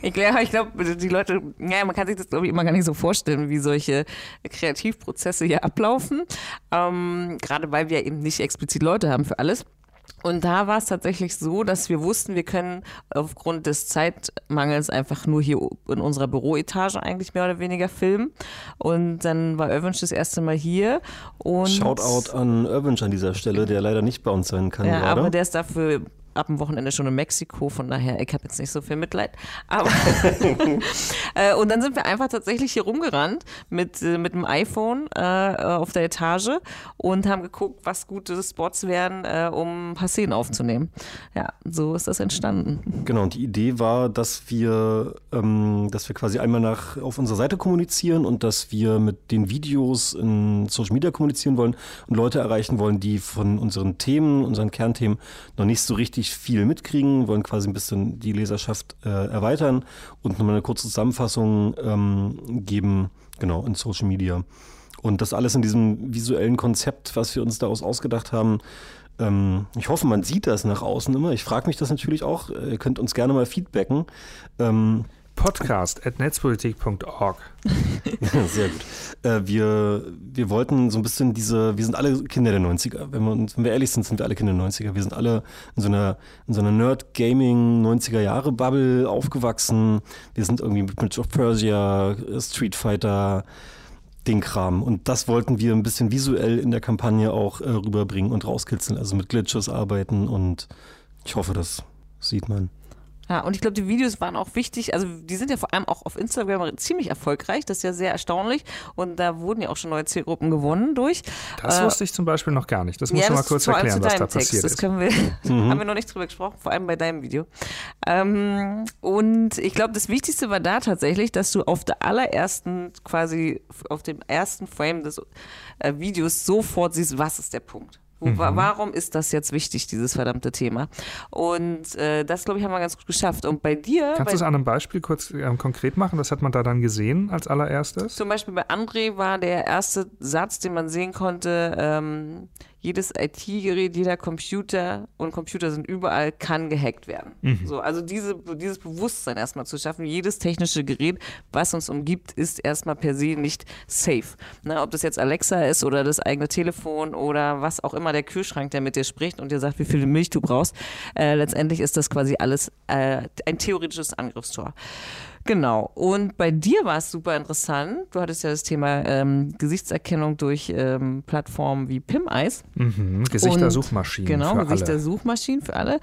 ich, 0.01 0.17
ich 0.41 0.49
glaube, 0.49 0.95
die 0.95 1.07
Leute, 1.07 1.39
ja, 1.59 1.85
man 1.85 1.95
kann 1.95 2.07
sich 2.07 2.15
das, 2.15 2.27
glaube 2.27 2.47
ich, 2.47 2.51
immer 2.51 2.63
gar 2.63 2.71
nicht 2.71 2.85
so 2.85 2.95
vorstellen, 2.95 3.47
wie 3.47 3.59
solche 3.59 4.05
Kreativprozesse 4.49 5.45
hier 5.45 5.63
ablaufen. 5.63 6.23
Ähm, 6.71 7.37
gerade 7.39 7.71
weil 7.71 7.91
wir 7.91 8.03
eben 8.03 8.19
nicht 8.19 8.39
explizit 8.39 8.81
Leute 8.81 9.11
haben 9.11 9.23
für 9.23 9.37
alles. 9.37 9.65
Und 10.23 10.43
da 10.43 10.65
war 10.65 10.79
es 10.79 10.85
tatsächlich 10.85 11.35
so, 11.35 11.63
dass 11.63 11.89
wir 11.89 12.01
wussten, 12.01 12.33
wir 12.33 12.43
können 12.43 12.83
aufgrund 13.11 13.67
des 13.67 13.87
Zeitmangels 13.87 14.89
einfach 14.89 15.27
nur 15.27 15.43
hier 15.43 15.57
in 15.87 15.99
unserer 15.99 16.27
Büroetage 16.27 17.01
eigentlich 17.01 17.35
mehr 17.35 17.45
oder 17.45 17.59
weniger 17.59 17.87
filmen. 17.87 18.31
Und 18.79 19.19
dann 19.19 19.59
war 19.59 19.71
Irwinsch 19.71 19.99
das 19.99 20.11
erste 20.11 20.41
Mal 20.41 20.55
hier. 20.55 21.01
Und 21.37 21.69
Shoutout 21.69 22.35
an 22.35 22.65
Irwinsch 22.65 23.03
an 23.03 23.11
dieser 23.11 23.35
Stelle, 23.35 23.67
der 23.67 23.81
leider 23.81 24.01
nicht 24.01 24.23
bei 24.23 24.31
uns 24.31 24.47
sein 24.47 24.71
kann. 24.71 24.87
Ja, 24.87 24.99
gerade. 25.01 25.21
aber 25.21 25.29
der 25.29 25.43
ist 25.43 25.53
dafür 25.53 26.01
ab 26.33 26.47
dem 26.47 26.59
Wochenende 26.59 26.91
schon 26.91 27.07
in 27.07 27.15
Mexiko, 27.15 27.69
von 27.69 27.87
daher, 27.87 28.19
ich 28.19 28.33
habe 28.33 28.43
jetzt 28.43 28.59
nicht 28.59 28.71
so 28.71 28.81
viel 28.81 28.95
Mitleid. 28.95 29.31
Aber 29.67 29.89
äh, 31.35 31.53
und 31.55 31.69
dann 31.69 31.81
sind 31.81 31.95
wir 31.95 32.05
einfach 32.05 32.27
tatsächlich 32.27 32.73
hier 32.73 32.83
rumgerannt 32.83 33.43
mit, 33.69 34.01
äh, 34.01 34.17
mit 34.17 34.33
dem 34.33 34.45
iPhone 34.45 35.07
äh, 35.15 35.21
auf 35.21 35.91
der 35.91 36.03
Etage 36.03 36.49
und 36.97 37.27
haben 37.27 37.43
geguckt, 37.43 37.81
was 37.83 38.07
gute 38.07 38.41
Spots 38.41 38.87
wären, 38.87 39.25
äh, 39.25 39.49
um 39.53 39.91
ein 39.91 39.93
paar 39.93 40.07
Szenen 40.07 40.33
aufzunehmen. 40.33 40.89
Ja, 41.35 41.49
so 41.63 41.95
ist 41.95 42.07
das 42.07 42.19
entstanden. 42.19 43.03
Genau, 43.05 43.23
und 43.23 43.33
die 43.33 43.43
Idee 43.43 43.79
war, 43.79 44.09
dass 44.09 44.43
wir, 44.47 45.15
ähm, 45.31 45.89
dass 45.91 46.07
wir 46.09 46.13
quasi 46.13 46.39
einmal 46.39 46.61
nach, 46.61 46.97
auf 46.97 47.17
unserer 47.17 47.37
Seite 47.37 47.57
kommunizieren 47.57 48.25
und 48.25 48.43
dass 48.43 48.71
wir 48.71 48.99
mit 48.99 49.31
den 49.31 49.49
Videos 49.49 50.13
in 50.13 50.67
Social 50.69 50.93
Media 50.93 51.11
kommunizieren 51.11 51.57
wollen 51.57 51.75
und 52.07 52.15
Leute 52.15 52.39
erreichen 52.39 52.79
wollen, 52.79 52.99
die 52.99 53.19
von 53.19 53.57
unseren 53.57 53.97
Themen, 53.97 54.43
unseren 54.43 54.71
Kernthemen 54.71 55.17
noch 55.57 55.65
nicht 55.65 55.81
so 55.81 55.95
richtig 55.95 56.20
richtig 56.21 56.35
viel 56.35 56.65
mitkriegen, 56.65 57.27
wollen 57.27 57.41
quasi 57.41 57.67
ein 57.67 57.73
bisschen 57.73 58.19
die 58.19 58.31
Leserschaft 58.31 58.95
äh, 59.03 59.09
erweitern 59.09 59.83
und 60.21 60.37
nochmal 60.37 60.55
eine 60.55 60.61
kurze 60.61 60.83
Zusammenfassung 60.83 61.75
ähm, 61.83 62.63
geben, 62.65 63.09
genau, 63.39 63.65
in 63.65 63.73
Social 63.73 64.07
Media. 64.07 64.43
Und 65.01 65.21
das 65.21 65.33
alles 65.33 65.55
in 65.55 65.63
diesem 65.63 66.13
visuellen 66.13 66.57
Konzept, 66.57 67.15
was 67.15 67.35
wir 67.35 67.41
uns 67.41 67.57
daraus 67.57 67.81
ausgedacht 67.81 68.31
haben. 68.31 68.59
Ähm, 69.17 69.65
ich 69.75 69.89
hoffe, 69.89 70.05
man 70.05 70.21
sieht 70.21 70.45
das 70.45 70.63
nach 70.63 70.83
außen 70.83 71.15
immer. 71.15 71.31
Ich 71.31 71.43
frage 71.43 71.65
mich 71.65 71.77
das 71.77 71.89
natürlich 71.89 72.21
auch. 72.21 72.51
Ihr 72.51 72.77
könnt 72.77 72.99
uns 72.99 73.15
gerne 73.15 73.33
mal 73.33 73.47
feedbacken. 73.47 74.05
Ähm, 74.59 75.05
podcast 75.35 76.05
at 76.05 76.19
netzpolitik.org. 76.19 77.37
Sehr 78.47 78.69
gut. 78.69 78.81
Äh, 79.23 79.47
wir, 79.47 80.05
wir 80.33 80.49
wollten 80.49 80.89
so 80.89 80.99
ein 80.99 81.01
bisschen 81.01 81.33
diese, 81.33 81.77
wir 81.77 81.85
sind 81.85 81.95
alle 81.95 82.23
Kinder 82.23 82.51
der 82.51 82.59
90er. 82.59 83.07
Wenn 83.11 83.23
wir, 83.23 83.31
wenn 83.55 83.63
wir 83.63 83.71
ehrlich 83.71 83.91
sind, 83.91 84.03
sind 84.03 84.19
wir 84.19 84.25
alle 84.25 84.35
Kinder 84.35 84.53
der 84.53 84.61
90er. 84.61 84.95
Wir 84.95 85.01
sind 85.01 85.13
alle 85.13 85.43
in 85.75 85.83
so 85.83 85.87
einer, 85.87 86.17
in 86.47 86.53
so 86.53 86.61
einer 86.61 86.71
Nerd-Gaming 86.71 87.85
90er 87.85 88.21
Jahre 88.21 88.51
Bubble 88.51 89.09
aufgewachsen. 89.09 90.01
Wir 90.33 90.45
sind 90.45 90.59
irgendwie 90.59 90.83
mit 90.83 90.95
Prince 90.95 91.19
of 91.19 91.29
Persia, 91.29 92.15
Street 92.39 92.75
Fighter, 92.75 93.43
den 94.27 94.41
Kram. 94.41 94.83
Und 94.83 95.07
das 95.07 95.27
wollten 95.27 95.59
wir 95.59 95.73
ein 95.73 95.83
bisschen 95.83 96.11
visuell 96.11 96.59
in 96.59 96.71
der 96.71 96.81
Kampagne 96.81 97.31
auch 97.31 97.61
äh, 97.61 97.69
rüberbringen 97.69 98.31
und 98.31 98.45
rauskitzeln. 98.45 98.97
Also 98.97 99.15
mit 99.15 99.29
Glitches 99.29 99.69
arbeiten 99.69 100.27
und 100.27 100.67
ich 101.25 101.35
hoffe, 101.35 101.53
das 101.53 101.83
sieht 102.19 102.49
man. 102.49 102.69
Ja, 103.29 103.41
und 103.41 103.55
ich 103.55 103.61
glaube, 103.61 103.73
die 103.73 103.87
Videos 103.87 104.19
waren 104.19 104.35
auch 104.35 104.55
wichtig. 104.55 104.93
Also 104.93 105.07
die 105.07 105.35
sind 105.37 105.49
ja 105.49 105.57
vor 105.57 105.73
allem 105.73 105.85
auch 105.85 106.05
auf 106.05 106.17
Instagram 106.17 106.77
ziemlich 106.77 107.07
erfolgreich. 107.09 107.65
Das 107.65 107.77
ist 107.77 107.83
ja 107.83 107.93
sehr 107.93 108.11
erstaunlich. 108.11 108.65
Und 108.95 109.17
da 109.17 109.39
wurden 109.39 109.61
ja 109.61 109.69
auch 109.69 109.77
schon 109.77 109.89
neue 109.89 110.03
Zielgruppen 110.05 110.51
gewonnen 110.51 110.95
durch. 110.95 111.21
Das 111.61 111.79
äh, 111.79 111.85
wusste 111.85 112.03
ich 112.03 112.13
zum 112.13 112.25
Beispiel 112.25 112.51
noch 112.51 112.67
gar 112.67 112.83
nicht. 112.83 113.01
Das 113.01 113.13
musst 113.13 113.23
ja, 113.23 113.29
du 113.29 113.35
mal 113.35 113.43
kurz 113.43 113.67
erklären, 113.67 114.03
was 114.03 114.13
da 114.15 114.27
Text. 114.27 114.33
passiert 114.33 114.63
das 114.65 114.71
ist. 114.73 114.79
Können 114.79 114.99
wir, 114.99 115.11
mhm. 115.43 115.69
haben 115.69 115.77
wir 115.77 115.85
noch 115.85 115.93
nicht 115.93 116.13
drüber 116.13 116.25
gesprochen, 116.25 116.57
vor 116.57 116.73
allem 116.73 116.87
bei 116.87 116.97
deinem 116.97 117.21
Video. 117.21 117.45
Ähm, 118.05 118.85
und 118.99 119.57
ich 119.57 119.73
glaube, 119.73 119.93
das 119.93 120.09
Wichtigste 120.09 120.49
war 120.49 120.59
da 120.59 120.81
tatsächlich, 120.81 121.31
dass 121.31 121.51
du 121.51 121.63
auf 121.63 121.85
der 121.85 122.03
allerersten, 122.03 122.91
quasi 123.05 123.61
auf 123.89 124.03
dem 124.03 124.19
ersten 124.27 124.67
Frame 124.67 125.03
des 125.03 125.21
äh, 125.79 125.93
Videos 125.97 126.45
sofort 126.45 126.95
siehst, 126.95 127.17
was 127.17 127.39
ist 127.39 127.53
der 127.53 127.61
Punkt. 127.61 128.00
Mhm. 128.21 128.37
Warum 128.37 128.93
ist 128.93 129.15
das 129.15 129.31
jetzt 129.31 129.51
wichtig, 129.51 129.87
dieses 129.87 130.13
verdammte 130.13 130.51
Thema? 130.51 130.89
Und 131.29 131.95
äh, 131.95 132.23
das, 132.23 132.45
glaube 132.45 132.59
ich, 132.59 132.65
haben 132.65 132.71
wir 132.71 132.79
ganz 132.79 132.97
gut 132.97 133.07
geschafft. 133.07 133.45
Und 133.45 133.61
bei 133.61 133.75
dir. 133.75 134.13
Kannst 134.15 134.33
du 134.33 134.35
es 134.35 134.41
an 134.41 134.55
einem 134.55 134.63
Beispiel 134.63 135.01
kurz 135.01 135.31
ähm, 135.31 135.57
konkret 135.57 135.97
machen? 135.97 136.19
Was 136.19 136.31
hat 136.31 136.41
man 136.41 136.51
da 136.51 136.63
dann 136.63 136.81
gesehen 136.81 137.29
als 137.29 137.47
allererstes? 137.47 138.15
Zum 138.15 138.29
Beispiel 138.29 138.53
bei 138.53 138.67
André 138.69 139.17
war 139.17 139.37
der 139.37 139.65
erste 139.65 140.09
Satz, 140.19 140.59
den 140.59 140.73
man 140.73 140.89
sehen 140.89 141.13
konnte, 141.13 141.75
ähm, 141.77 142.49
jedes 142.81 143.11
IT-Gerät, 143.17 143.95
jeder 143.95 144.17
Computer 144.17 145.07
und 145.17 145.31
Computer 145.31 145.71
sind 145.71 145.87
überall, 145.87 146.31
kann 146.31 146.69
gehackt 146.69 147.07
werden. 147.07 147.33
Mhm. 147.41 147.59
So, 147.65 147.79
also 147.79 148.01
diese, 148.01 148.35
dieses 148.55 148.79
Bewusstsein 148.79 149.37
erstmal 149.37 149.67
zu 149.67 149.77
schaffen, 149.77 150.05
jedes 150.05 150.39
technische 150.39 150.83
Gerät, 150.83 151.19
was 151.51 151.73
uns 151.73 151.89
umgibt, 151.89 152.31
ist 152.33 152.59
erstmal 152.63 152.95
per 152.95 153.13
se 153.13 153.35
nicht 153.35 153.65
safe. 153.87 154.35
Ne, 154.63 154.81
ob 154.81 154.89
das 154.91 155.03
jetzt 155.03 155.19
Alexa 155.19 155.63
ist 155.63 155.83
oder 155.83 156.03
das 156.03 156.19
eigene 156.19 156.47
Telefon 156.47 157.13
oder 157.13 157.61
was 157.61 157.83
auch 157.83 157.93
immer, 157.93 158.11
der 158.13 158.23
Kühlschrank, 158.23 158.71
der 158.71 158.81
mit 158.81 158.95
dir 158.95 159.03
spricht 159.03 159.39
und 159.39 159.51
dir 159.51 159.59
sagt, 159.59 159.77
wie 159.77 159.85
viel 159.85 160.05
Milch 160.07 160.31
du 160.31 160.41
brauchst, 160.41 160.75
äh, 161.15 161.35
letztendlich 161.35 161.79
ist 161.79 161.97
das 161.97 162.09
quasi 162.09 162.35
alles 162.39 162.71
äh, 162.87 163.23
ein 163.45 163.59
theoretisches 163.59 164.13
Angriffstor. 164.13 164.73
Genau. 165.45 165.91
Und 165.95 166.37
bei 166.37 166.51
dir 166.51 166.83
war 166.83 166.97
es 166.97 167.11
super 167.11 167.35
interessant. 167.35 168.05
Du 168.11 168.19
hattest 168.19 168.43
ja 168.43 168.51
das 168.51 168.63
Thema 168.63 169.05
ähm, 169.05 169.53
Gesichtserkennung 169.57 170.37
durch 170.37 170.71
ähm, 170.75 171.23
Plattformen 171.25 171.89
wie 171.89 171.99
PimEyes. 171.99 172.63
Mhm. 172.75 173.23
Gesichtersuchmaschinen. 173.25 174.27
Genau, 174.27 174.55
Gesichtersuchmaschinen 174.55 175.61
für 175.61 175.75
alle. 175.75 175.99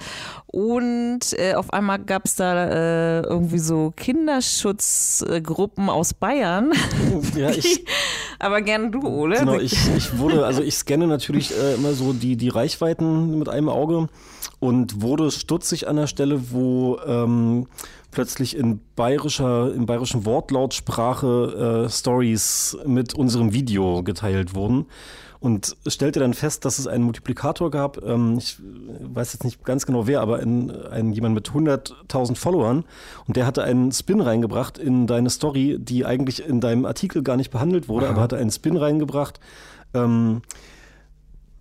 Und 0.47 1.21
äh, 1.39 1.55
auf 1.55 1.73
einmal 1.73 1.99
gab 2.01 2.25
es 2.25 2.35
da 2.37 2.69
äh, 2.69 3.21
irgendwie 3.23 3.59
so 3.59 3.93
Kinderschutzgruppen 3.97 5.89
aus 5.89 6.15
Bayern. 6.15 6.73
Ja, 7.37 7.51
ich. 7.51 7.85
aber 8.39 8.61
gerne 8.63 8.91
du, 8.91 9.07
Ole. 9.07 9.39
Genau, 9.39 9.59
ich, 9.59 9.77
ich 9.97 10.19
wurde, 10.19 10.45
also 10.47 10.63
ich 10.63 10.75
scanne 10.75 11.07
natürlich 11.07 11.57
äh, 11.57 11.75
immer 11.75 11.93
so 11.93 12.13
die, 12.13 12.37
die 12.37 12.49
Reichweiten 12.49 13.39
mit 13.39 13.49
einem 13.49 13.69
Auge 13.69 14.09
und 14.61 15.03
wurde 15.03 15.31
stutzig 15.31 15.89
an 15.89 15.97
der 15.97 16.07
Stelle, 16.07 16.51
wo 16.51 16.99
ähm, 17.07 17.67
plötzlich 18.11 18.57
in 18.57 18.81
bayerischer, 18.97 19.73
in 19.75 19.87
bayerischen 19.87 20.25
Wortlautsprache 20.25 21.85
äh, 21.87 21.91
Stories 21.91 22.77
mit 22.87 23.15
unserem 23.15 23.53
Video 23.53 24.03
geteilt 24.03 24.55
wurden. 24.55 24.87
Und 25.41 25.77
stellte 25.87 26.19
dann 26.19 26.35
fest, 26.35 26.65
dass 26.65 26.81
es 26.81 26.89
einen 26.89 27.05
Multiplikator 27.05 27.71
gab. 27.71 28.03
Ähm, 28.03 28.39
ich 28.39 28.59
weiß 28.59 29.35
jetzt 29.35 29.45
nicht 29.45 29.65
ganz 29.65 29.87
genau 29.87 30.09
wer, 30.09 30.21
aber 30.21 30.41
ein, 30.41 30.71
ein, 30.87 31.13
jemand 31.13 31.37
mit 31.37 31.51
100.000 31.51 32.35
Followern. 32.35 32.85
Und 33.27 33.37
der 33.37 33.47
hatte 33.47 33.63
einen 33.63 33.93
Spin 33.93 34.21
reingebracht 34.21 34.79
in 34.79 35.07
deine 35.07 35.31
Story, 35.31 35.77
die 35.79 36.05
eigentlich 36.05 36.45
in 36.45 36.61
deinem 36.61 36.87
Artikel 36.87 37.23
gar 37.23 37.37
nicht 37.37 37.53
behandelt 37.53 37.89
wurde, 37.89 38.07
Aha. 38.07 38.15
aber 38.15 38.23
hatte 38.23 38.37
einen 38.37 38.51
Spin 38.51 38.77
reingebracht. 38.77 39.39
Ähm, 39.95 40.43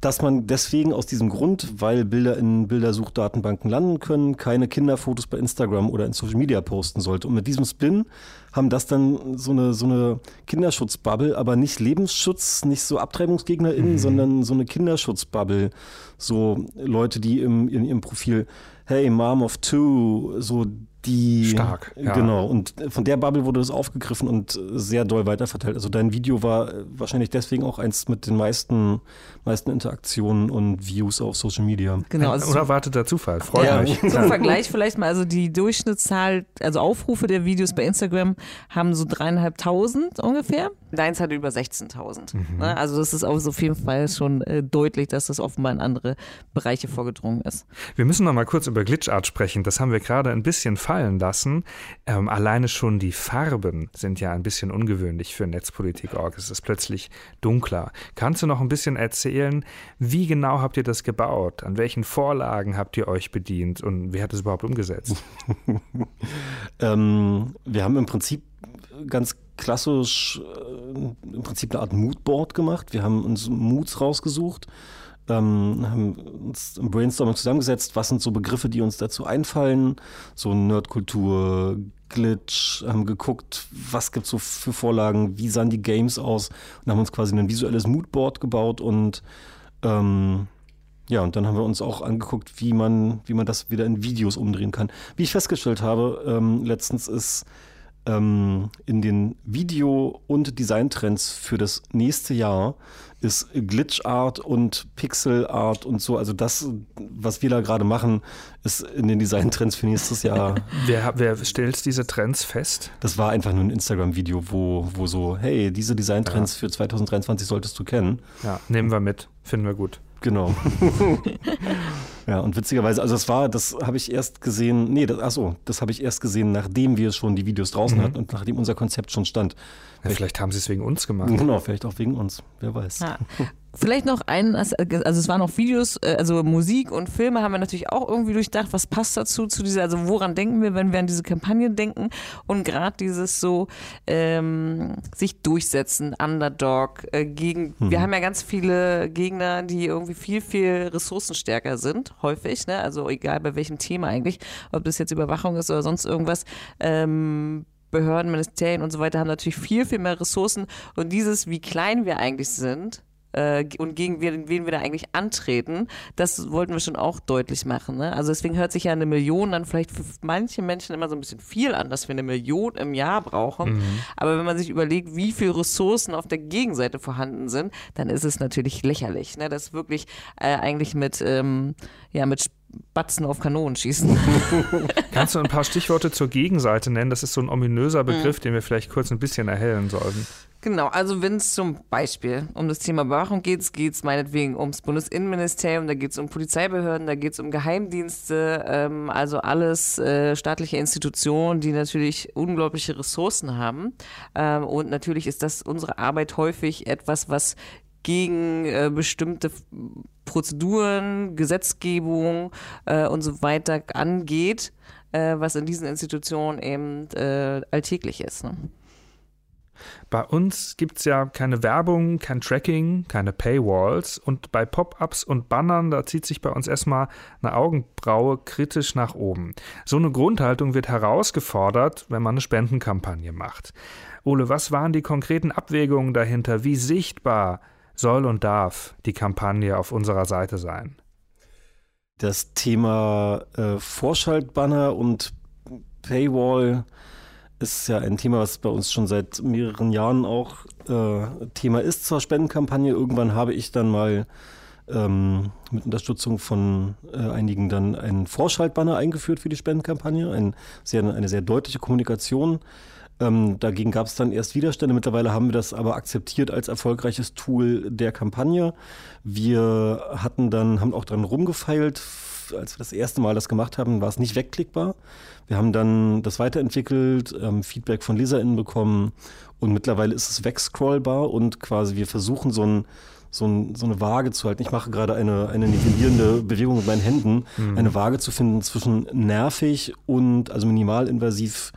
dass 0.07 0.21
man 0.21 0.47
deswegen 0.47 0.93
aus 0.93 1.05
diesem 1.05 1.27
Grund, 1.27 1.81
weil 1.81 2.05
Bilder 2.05 2.37
in 2.37 2.69
Bildersuchdatenbanken 2.69 3.69
landen 3.69 3.99
können, 3.99 4.37
keine 4.37 4.69
Kinderfotos 4.69 5.27
bei 5.27 5.37
Instagram 5.37 5.89
oder 5.89 6.05
in 6.05 6.13
Social 6.13 6.37
Media 6.37 6.61
posten 6.61 7.01
sollte. 7.01 7.27
Und 7.27 7.33
mit 7.33 7.45
diesem 7.45 7.65
Spin 7.65 8.05
haben 8.53 8.69
das 8.69 8.85
dann 8.85 9.37
so 9.37 9.51
eine, 9.51 9.73
so 9.73 9.85
eine 9.85 10.21
Kinderschutzbubble, 10.45 11.37
aber 11.37 11.57
nicht 11.57 11.81
Lebensschutz, 11.81 12.63
nicht 12.63 12.83
so 12.83 12.99
AbtreibungsgegnerInnen, 12.99 13.91
mhm. 13.91 13.97
sondern 13.97 14.43
so 14.43 14.53
eine 14.53 14.63
Kinderschutzbubble. 14.63 15.71
So 16.17 16.63
Leute, 16.75 17.19
die 17.19 17.41
im, 17.41 17.67
in 17.67 17.83
ihrem 17.83 17.99
Profil, 17.99 18.47
hey, 18.85 19.09
Mom 19.09 19.43
of 19.43 19.57
Two, 19.57 20.35
so 20.39 20.67
die. 21.05 21.45
Stark. 21.45 21.93
Ja. 21.95 22.13
Genau. 22.13 22.45
Und 22.45 22.73
von 22.89 23.03
der 23.03 23.17
Bubble 23.17 23.45
wurde 23.45 23.59
das 23.59 23.71
aufgegriffen 23.71 24.27
und 24.27 24.59
sehr 24.73 25.05
doll 25.05 25.25
weiterverteilt. 25.25 25.75
Also 25.75 25.89
dein 25.89 26.13
Video 26.13 26.43
war 26.43 26.73
wahrscheinlich 26.89 27.29
deswegen 27.29 27.63
auch 27.63 27.79
eins 27.79 28.07
mit 28.07 28.27
den 28.27 28.35
meisten, 28.35 29.01
meisten 29.45 29.71
Interaktionen 29.71 30.49
und 30.49 30.87
Views 30.87 31.21
auf 31.21 31.35
Social 31.35 31.65
Media. 31.65 31.99
Genau. 32.09 32.31
Also 32.31 32.51
Unerwarteter 32.51 33.05
Zufall. 33.05 33.39
Freut 33.41 33.65
ja. 33.65 33.81
mich. 33.81 33.99
Zum 33.99 34.09
Vergleich 34.09 34.69
vielleicht 34.69 34.97
mal, 34.97 35.07
also 35.07 35.25
die 35.25 35.51
Durchschnittszahl, 35.51 36.45
also 36.59 36.79
Aufrufe 36.79 37.27
der 37.27 37.45
Videos 37.45 37.73
bei 37.73 37.85
Instagram 37.85 38.35
haben 38.69 38.93
so 38.93 39.05
dreieinhalbtausend 39.07 40.19
ungefähr 40.19 40.71
Deins 40.91 41.19
hat 41.19 41.31
über 41.31 41.49
16.000. 41.49 42.35
Mhm. 42.35 42.57
Ne? 42.59 42.77
Also 42.77 42.97
das 42.97 43.13
ist 43.13 43.23
auf 43.23 43.61
jeden 43.61 43.75
Fall 43.75 44.07
schon 44.07 44.41
äh, 44.41 44.63
deutlich, 44.63 45.07
dass 45.07 45.27
das 45.27 45.39
offenbar 45.39 45.71
in 45.71 45.79
andere 45.79 46.15
Bereiche 46.53 46.87
vorgedrungen 46.87 47.41
ist. 47.41 47.65
Wir 47.95 48.05
müssen 48.05 48.25
noch 48.25 48.33
mal 48.33 48.45
kurz 48.45 48.67
über 48.67 48.83
Glitchart 48.83 49.27
sprechen. 49.27 49.63
Das 49.63 49.79
haben 49.79 49.91
wir 49.91 49.99
gerade 49.99 50.31
ein 50.31 50.43
bisschen 50.43 50.77
fallen 50.77 51.19
lassen. 51.19 51.63
Ähm, 52.05 52.29
alleine 52.29 52.67
schon 52.67 52.99
die 52.99 53.11
Farben 53.11 53.89
sind 53.95 54.19
ja 54.19 54.31
ein 54.31 54.43
bisschen 54.43 54.71
ungewöhnlich 54.71 55.35
für 55.35 55.47
Netzpolitik.org. 55.47 56.37
Es 56.37 56.49
ist 56.49 56.61
plötzlich 56.61 57.09
dunkler. 57.41 57.91
Kannst 58.15 58.41
du 58.41 58.47
noch 58.47 58.61
ein 58.61 58.69
bisschen 58.69 58.95
erzählen, 58.95 59.65
wie 59.99 60.27
genau 60.27 60.61
habt 60.61 60.77
ihr 60.77 60.83
das 60.83 61.03
gebaut? 61.03 61.63
An 61.63 61.77
welchen 61.77 62.03
Vorlagen 62.03 62.77
habt 62.77 62.97
ihr 62.97 63.07
euch 63.07 63.31
bedient 63.31 63.81
und 63.81 64.13
wer 64.13 64.23
hat 64.23 64.33
es 64.33 64.41
überhaupt 64.41 64.63
umgesetzt? 64.63 65.23
ähm, 66.79 67.55
wir 67.65 67.83
haben 67.83 67.97
im 67.97 68.05
Prinzip 68.05 68.43
ganz 69.07 69.35
klassisch 69.57 70.41
äh, 70.41 71.35
im 71.35 71.43
Prinzip 71.43 71.71
eine 71.71 71.81
Art 71.81 71.93
Moodboard 71.93 72.53
gemacht. 72.53 72.93
Wir 72.93 73.03
haben 73.03 73.23
uns 73.25 73.49
Moods 73.49 74.01
rausgesucht, 74.01 74.67
ähm, 75.29 75.85
haben 75.89 76.13
uns 76.13 76.77
im 76.77 76.89
Brainstorming 76.89 77.35
zusammengesetzt, 77.35 77.95
was 77.95 78.09
sind 78.09 78.21
so 78.21 78.31
Begriffe, 78.31 78.69
die 78.69 78.81
uns 78.81 78.97
dazu 78.97 79.25
einfallen, 79.25 79.95
so 80.35 80.53
Nerdkultur, 80.53 81.77
Glitch, 82.09 82.83
haben 82.87 83.05
geguckt, 83.05 83.67
was 83.71 84.11
gibt 84.11 84.25
es 84.25 84.31
so 84.31 84.37
für 84.37 84.71
Vorlagen, 84.71 85.37
wie 85.37 85.49
sahen 85.49 85.69
die 85.69 85.81
Games 85.81 86.17
aus 86.17 86.49
und 86.85 86.91
haben 86.91 86.99
uns 86.99 87.11
quasi 87.11 87.37
ein 87.37 87.49
visuelles 87.49 87.85
Moodboard 87.85 88.39
gebaut 88.39 88.79
und 88.79 89.23
ähm, 89.83 90.47
ja, 91.09 91.21
und 91.21 91.35
dann 91.35 91.47
haben 91.47 91.55
wir 91.55 91.63
uns 91.63 91.81
auch 91.81 92.01
angeguckt, 92.01 92.59
wie 92.61 92.73
man, 92.73 93.21
wie 93.25 93.33
man 93.33 93.45
das 93.45 93.69
wieder 93.69 93.85
in 93.85 94.03
Videos 94.03 94.35
umdrehen 94.35 94.71
kann. 94.71 94.91
Wie 95.15 95.23
ich 95.23 95.31
festgestellt 95.31 95.81
habe, 95.81 96.23
ähm, 96.27 96.65
letztens 96.65 97.07
ist 97.07 97.45
ähm, 98.07 98.69
in 98.85 99.01
den 99.01 99.35
Video- 99.43 100.21
und 100.27 100.57
Designtrends 100.57 101.31
für 101.31 101.57
das 101.57 101.83
nächste 101.91 102.33
Jahr 102.33 102.75
ist 103.19 103.47
Glitch 103.53 104.05
Art 104.05 104.39
und 104.39 104.87
Pixel 104.95 105.47
Art 105.47 105.85
und 105.85 106.01
so. 106.01 106.17
Also 106.17 106.33
das, 106.33 106.69
was 106.95 107.41
wir 107.41 107.49
da 107.49 107.61
gerade 107.61 107.83
machen, 107.83 108.21
ist 108.63 108.81
in 108.81 109.07
den 109.07 109.19
Designtrends 109.19 109.75
für 109.75 109.87
nächstes 109.87 110.23
Jahr. 110.23 110.55
wer, 110.85 111.13
wer 111.15 111.35
stellt 111.37 111.83
diese 111.85 112.05
Trends 112.05 112.43
fest? 112.43 112.91
Das 112.99 113.17
war 113.17 113.31
einfach 113.31 113.53
nur 113.53 113.63
ein 113.63 113.71
Instagram-Video, 113.71 114.43
wo, 114.51 114.87
wo 114.93 115.07
so, 115.07 115.37
hey, 115.37 115.71
diese 115.71 115.95
Designtrends 115.95 116.55
ja. 116.55 116.59
für 116.67 116.71
2023 116.71 117.47
solltest 117.47 117.77
du 117.79 117.83
kennen. 117.83 118.19
Ja, 118.43 118.59
nehmen 118.69 118.91
wir 118.91 118.99
mit. 118.99 119.29
Finden 119.43 119.65
wir 119.65 119.73
gut. 119.73 119.99
Genau. 120.21 120.53
ja, 122.27 122.41
und 122.41 122.57
witzigerweise, 122.57 123.01
also 123.01 123.15
das 123.15 123.29
war, 123.29 123.47
das 123.47 123.75
habe 123.81 123.95
ich 123.95 124.11
erst 124.11 124.41
gesehen, 124.41 124.91
nee, 124.91 125.05
das, 125.05 125.19
achso, 125.19 125.55
das 125.63 125.81
habe 125.81 125.91
ich 125.91 126.03
erst 126.03 126.19
gesehen, 126.19 126.51
nachdem 126.51 126.97
wir 126.97 127.13
schon 127.13 127.37
die 127.37 127.45
Videos 127.45 127.71
draußen 127.71 127.97
mhm. 127.97 128.03
hatten 128.03 128.17
und 128.17 128.33
nachdem 128.33 128.57
unser 128.57 128.75
Konzept 128.75 129.11
schon 129.11 129.23
stand. 129.23 129.55
Ja, 130.03 130.09
vielleicht, 130.09 130.39
haben 130.41 130.51
sie 130.51 130.57
es 130.57 130.67
wegen 130.67 130.81
uns 130.81 131.07
gemacht. 131.07 131.29
Genau, 131.29 131.59
vielleicht 131.59 131.85
auch 131.85 131.93
wegen 131.97 132.15
uns, 132.15 132.43
wer 132.59 132.75
weiß. 132.75 132.99
Ja. 132.99 133.17
Vielleicht 133.73 134.05
noch 134.05 134.21
ein, 134.25 134.55
also 134.55 134.75
es 134.79 135.27
waren 135.27 135.39
noch 135.39 135.55
Videos, 135.57 135.97
äh, 136.01 136.15
also 136.17 136.41
Musik 136.43 136.91
und 136.91 137.09
Filme 137.09 137.41
haben 137.41 137.51
wir 137.51 137.59
natürlich 137.59 137.89
auch 137.89 138.07
irgendwie 138.07 138.33
durchdacht, 138.33 138.69
was 138.71 138.87
passt 138.87 139.17
dazu, 139.17 139.45
zu 139.45 139.61
dieser, 139.61 139.83
also 139.83 140.07
woran 140.07 140.35
denken 140.35 140.61
wir, 140.61 140.73
wenn 140.73 140.91
wir 140.91 140.99
an 140.99 141.07
diese 141.07 141.21
Kampagne 141.21 141.69
denken 141.69 142.09
und 142.47 142.63
gerade 142.63 142.97
dieses 142.97 143.39
so 143.39 143.67
ähm, 144.07 144.95
sich 145.15 145.41
durchsetzen, 145.41 146.15
Underdog, 146.21 147.05
äh, 147.11 147.25
gegen, 147.25 147.75
mhm. 147.77 147.91
wir 147.91 148.01
haben 148.01 148.13
ja 148.13 148.19
ganz 148.19 148.41
viele 148.41 149.09
Gegner, 149.09 149.63
die 149.63 149.85
irgendwie 149.85 150.15
viel, 150.15 150.41
viel 150.41 150.89
ressourcenstärker 150.91 151.77
sind, 151.77 152.15
häufig, 152.21 152.67
ne? 152.67 152.79
also 152.79 153.09
egal 153.09 153.39
bei 153.41 153.55
welchem 153.55 153.77
Thema 153.77 154.07
eigentlich, 154.07 154.39
ob 154.71 154.85
das 154.85 154.97
jetzt 154.97 155.11
Überwachung 155.11 155.55
ist 155.55 155.69
oder 155.69 155.83
sonst 155.83 156.05
irgendwas, 156.05 156.45
ähm, 156.79 157.65
Behörden, 157.91 158.31
Ministerien 158.31 158.81
und 158.81 158.91
so 158.91 158.99
weiter 158.99 159.19
haben 159.19 159.27
natürlich 159.27 159.55
viel, 159.55 159.85
viel 159.85 159.99
mehr 159.99 160.19
Ressourcen 160.19 160.67
und 160.95 161.09
dieses, 161.09 161.47
wie 161.47 161.61
klein 161.61 162.05
wir 162.05 162.17
eigentlich 162.17 162.49
sind, 162.49 163.03
äh, 163.33 163.65
und 163.77 163.95
gegen 163.95 164.21
wen, 164.21 164.47
wen 164.47 164.65
wir 164.65 164.71
da 164.71 164.79
eigentlich 164.79 165.05
antreten, 165.13 165.87
das 166.15 166.51
wollten 166.51 166.73
wir 166.73 166.79
schon 166.79 166.95
auch 166.95 167.19
deutlich 167.19 167.65
machen. 167.65 167.97
Ne? 167.97 168.13
Also 168.13 168.31
deswegen 168.31 168.57
hört 168.57 168.71
sich 168.71 168.85
ja 168.85 168.91
eine 168.91 169.05
Million 169.05 169.51
dann 169.51 169.65
vielleicht 169.65 169.91
für 169.91 170.03
manche 170.21 170.61
Menschen 170.61 170.93
immer 170.93 171.09
so 171.09 171.15
ein 171.15 171.19
bisschen 171.19 171.39
viel 171.39 171.73
an, 171.73 171.89
dass 171.89 172.07
wir 172.07 172.13
eine 172.13 172.23
Million 172.23 172.75
im 172.75 172.93
Jahr 172.93 173.21
brauchen. 173.21 173.75
Mhm. 173.75 173.99
Aber 174.15 174.37
wenn 174.37 174.45
man 174.45 174.57
sich 174.57 174.69
überlegt, 174.69 175.15
wie 175.15 175.31
viele 175.31 175.57
Ressourcen 175.57 176.13
auf 176.13 176.27
der 176.27 176.37
Gegenseite 176.37 176.99
vorhanden 176.99 177.49
sind, 177.49 177.73
dann 177.93 178.09
ist 178.09 178.23
es 178.23 178.39
natürlich 178.39 178.83
lächerlich. 178.83 179.37
Ne? 179.37 179.49
Das 179.49 179.73
wirklich 179.73 180.07
äh, 180.39 180.55
eigentlich 180.55 180.95
mit, 180.95 181.21
ähm, 181.25 181.75
ja, 182.11 182.25
mit 182.25 182.49
Batzen 182.93 183.25
auf 183.25 183.39
Kanonen 183.39 183.75
schießen. 183.75 184.17
Kannst 185.11 185.35
du 185.35 185.39
ein 185.39 185.47
paar 185.47 185.63
Stichworte 185.63 186.11
zur 186.11 186.27
Gegenseite 186.27 186.91
nennen? 186.91 187.09
Das 187.09 187.23
ist 187.23 187.33
so 187.33 187.41
ein 187.41 187.49
ominöser 187.49 188.03
Begriff, 188.03 188.39
mhm. 188.39 188.41
den 188.43 188.53
wir 188.53 188.61
vielleicht 188.61 188.89
kurz 188.89 189.11
ein 189.11 189.19
bisschen 189.19 189.47
erhellen 189.47 189.89
sollten. 189.89 190.27
Genau, 190.61 190.87
also 190.87 191.21
wenn 191.21 191.35
es 191.35 191.53
zum 191.53 191.77
Beispiel 191.91 192.47
um 192.55 192.67
das 192.67 192.79
Thema 192.79 193.03
Überwachung 193.03 193.43
geht, 193.43 193.71
geht 193.73 193.93
es 193.93 194.03
meinetwegen 194.03 194.57
ums 194.57 194.81
Bundesinnenministerium, 194.81 195.85
da 195.85 195.93
geht 195.93 196.11
es 196.11 196.17
um 196.17 196.29
Polizeibehörden, 196.29 197.05
da 197.05 197.13
geht 197.13 197.33
es 197.33 197.39
um 197.39 197.51
Geheimdienste, 197.51 198.65
ähm, 198.67 199.11
also 199.11 199.37
alles 199.37 199.99
äh, 199.99 200.35
staatliche 200.35 200.77
Institutionen, 200.77 201.59
die 201.59 201.71
natürlich 201.71 202.35
unglaubliche 202.35 202.97
Ressourcen 202.97 203.55
haben. 203.57 203.93
Ähm, 204.33 204.63
und 204.63 204.89
natürlich 204.89 205.27
ist 205.27 205.43
das 205.43 205.61
unsere 205.61 205.99
Arbeit 205.99 206.37
häufig 206.37 206.87
etwas, 206.87 207.29
was 207.29 207.55
gegen 208.01 208.65
äh, 208.65 208.89
bestimmte 208.91 209.51
Prozeduren, 210.25 211.35
Gesetzgebung 211.35 212.51
äh, 212.85 213.05
und 213.05 213.21
so 213.21 213.43
weiter 213.43 213.83
angeht, 213.93 214.73
äh, 215.11 215.35
was 215.37 215.55
in 215.55 215.67
diesen 215.67 215.87
Institutionen 215.87 216.59
eben 216.59 217.09
äh, 217.11 217.61
alltäglich 217.69 218.21
ist. 218.21 218.43
Ne? 218.43 218.57
Bei 220.09 220.23
uns 220.23 220.77
gibt 220.77 220.99
es 220.99 221.05
ja 221.05 221.25
keine 221.25 221.63
Werbung, 221.63 222.19
kein 222.19 222.41
Tracking, 222.41 223.05
keine 223.07 223.33
Paywalls 223.33 224.17
und 224.17 224.51
bei 224.51 224.65
Pop-ups 224.65 225.23
und 225.23 225.49
Bannern, 225.49 225.91
da 225.91 226.05
zieht 226.05 226.25
sich 226.25 226.41
bei 226.41 226.49
uns 226.49 226.67
erstmal 226.67 227.07
eine 227.41 227.55
Augenbraue 227.55 228.37
kritisch 228.37 228.95
nach 228.95 229.15
oben. 229.15 229.53
So 229.85 229.97
eine 229.97 230.11
Grundhaltung 230.11 230.73
wird 230.73 230.87
herausgefordert, 230.87 232.05
wenn 232.09 232.21
man 232.21 232.35
eine 232.35 232.41
Spendenkampagne 232.41 233.31
macht. 233.31 233.73
Ole, 234.23 234.49
was 234.49 234.71
waren 234.71 234.93
die 234.93 235.01
konkreten 235.01 235.51
Abwägungen 235.51 236.13
dahinter? 236.13 236.63
Wie 236.63 236.75
sichtbar 236.75 237.61
soll 237.95 238.25
und 238.25 238.43
darf 238.43 238.95
die 239.05 239.13
Kampagne 239.13 239.77
auf 239.77 239.91
unserer 239.91 240.25
Seite 240.25 240.57
sein? 240.57 240.97
Das 242.17 242.53
Thema 242.53 243.45
äh, 243.55 243.77
Vorschaltbanner 243.77 244.95
und 244.95 245.33
Paywall 246.01 246.85
ist 247.59 247.87
ja 247.87 247.97
ein 247.97 248.17
Thema, 248.17 248.39
was 248.39 248.57
bei 248.57 248.69
uns 248.69 248.91
schon 248.91 249.07
seit 249.07 249.41
mehreren 249.41 249.91
Jahren 249.91 250.25
auch 250.25 250.65
äh, 250.87 251.27
Thema 251.53 251.81
ist 251.81 252.05
zur 252.05 252.21
Spendenkampagne. 252.21 252.91
Irgendwann 252.91 253.33
habe 253.33 253.53
ich 253.53 253.71
dann 253.71 253.89
mal 253.89 254.27
ähm, 254.87 255.51
mit 255.71 255.85
Unterstützung 255.85 256.39
von 256.39 256.95
äh, 257.11 257.17
einigen 257.17 257.69
dann 257.69 257.95
einen 257.95 258.27
Vorschaltbanner 258.27 258.95
eingeführt 258.95 259.39
für 259.39 259.49
die 259.49 259.55
Spendenkampagne, 259.55 260.31
ein 260.31 260.55
sehr, 260.83 261.03
eine 261.03 261.29
sehr 261.29 261.41
deutliche 261.41 261.79
Kommunikation. 261.79 262.59
Ähm, 263.19 263.59
dagegen 263.59 263.91
gab 263.91 264.05
es 264.05 264.15
dann 264.15 264.31
erst 264.31 264.53
Widerstände. 264.53 264.93
Mittlerweile 264.93 265.33
haben 265.33 265.47
wir 265.47 265.53
das 265.53 265.73
aber 265.73 265.95
akzeptiert 265.95 266.51
als 266.51 266.67
erfolgreiches 266.67 267.33
Tool 267.33 267.89
der 267.89 268.11
Kampagne. 268.11 268.73
Wir 269.23 270.03
hatten 270.15 270.51
dann, 270.51 270.79
haben 270.79 270.93
auch 270.93 271.05
dran 271.05 271.23
rumgefeilt. 271.23 272.01
Als 272.53 272.75
wir 272.75 272.79
das 272.79 272.93
erste 272.93 273.21
Mal 273.21 273.35
das 273.35 273.49
gemacht 273.49 273.77
haben, 273.77 274.01
war 274.01 274.09
es 274.09 274.19
nicht 274.19 274.35
wegklickbar. 274.35 274.95
Wir 275.47 275.57
haben 275.57 275.71
dann 275.71 276.23
das 276.23 276.39
weiterentwickelt, 276.39 277.33
ähm, 277.41 277.63
Feedback 277.63 278.03
von 278.03 278.17
LeserInnen 278.17 278.55
bekommen 278.55 279.13
und 279.59 279.71
mittlerweile 279.73 280.13
ist 280.13 280.29
es 280.29 280.43
wegscrollbar 280.43 281.31
und 281.31 281.59
quasi 281.59 281.95
wir 281.95 282.07
versuchen 282.07 282.51
so 282.51 282.63
ein 282.63 282.85
so, 283.29 283.45
ein, 283.45 283.75
so, 283.75 283.85
eine 283.85 283.99
Waage 283.99 284.31
zu 284.31 284.47
halten. 284.47 284.61
Ich 284.61 284.71
mache 284.71 284.89
gerade 284.89 285.13
eine, 285.13 285.49
eine 285.49 285.67
nivellierende 285.67 286.41
Bewegung 286.41 286.77
mit 286.77 286.87
meinen 286.87 287.01
Händen, 287.01 287.45
mhm. 287.57 287.77
eine 287.77 287.93
Waage 287.93 288.19
zu 288.19 288.31
finden 288.31 288.61
zwischen 288.61 289.07
nervig 289.11 289.93
und 290.05 290.49
also 290.49 290.65
minimalinvasiv 290.65 291.73